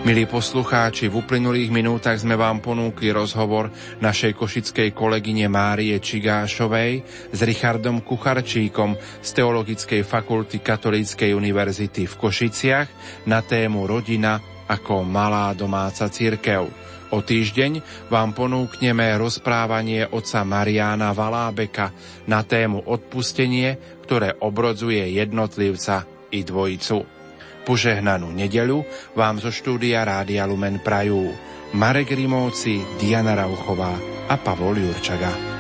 Milí 0.04 0.28
poslucháči, 0.28 1.08
v 1.08 1.24
uplynulých 1.24 1.72
minútach 1.72 2.20
sme 2.20 2.36
vám 2.36 2.60
ponúkli 2.60 3.16
rozhovor 3.16 3.72
našej 4.04 4.36
košickej 4.36 4.92
kolegyne 4.92 5.48
Márie 5.48 5.96
Čigášovej 5.96 7.08
s 7.32 7.40
Richardom 7.40 8.04
Kucharčíkom 8.04 9.00
z 9.00 9.30
Teologickej 9.32 10.04
fakulty 10.04 10.60
Katolíckej 10.60 11.32
univerzity 11.32 12.04
v 12.04 12.20
Košiciach 12.20 12.88
na 13.32 13.48
tému 13.48 13.88
Rodina 13.88 14.44
ako 14.68 15.08
malá 15.08 15.56
domáca 15.56 16.12
církev. 16.12 16.68
O 17.16 17.24
týždeň 17.24 17.80
vám 18.12 18.36
ponúkneme 18.36 19.08
rozprávanie 19.16 20.04
oca 20.12 20.44
Mariána 20.44 21.16
Valábeka 21.16 21.96
na 22.28 22.44
tému 22.44 22.92
odpustenie, 22.92 24.04
ktoré 24.04 24.36
obrodzuje 24.36 25.16
jednotlivca 25.16 26.04
i 26.36 26.44
dvojicu. 26.44 27.13
Požehnanú 27.64 28.32
nedeľu 28.36 28.84
vám 29.16 29.40
zo 29.40 29.50
štúdia 29.50 30.04
Rádia 30.04 30.44
Lumen 30.44 30.84
prajú 30.84 31.32
Marek 31.74 32.14
Rimovci, 32.14 32.84
Diana 33.00 33.34
Rauchová 33.34 33.96
a 34.30 34.36
Pavol 34.38 34.84
Jurčaga. 34.84 35.53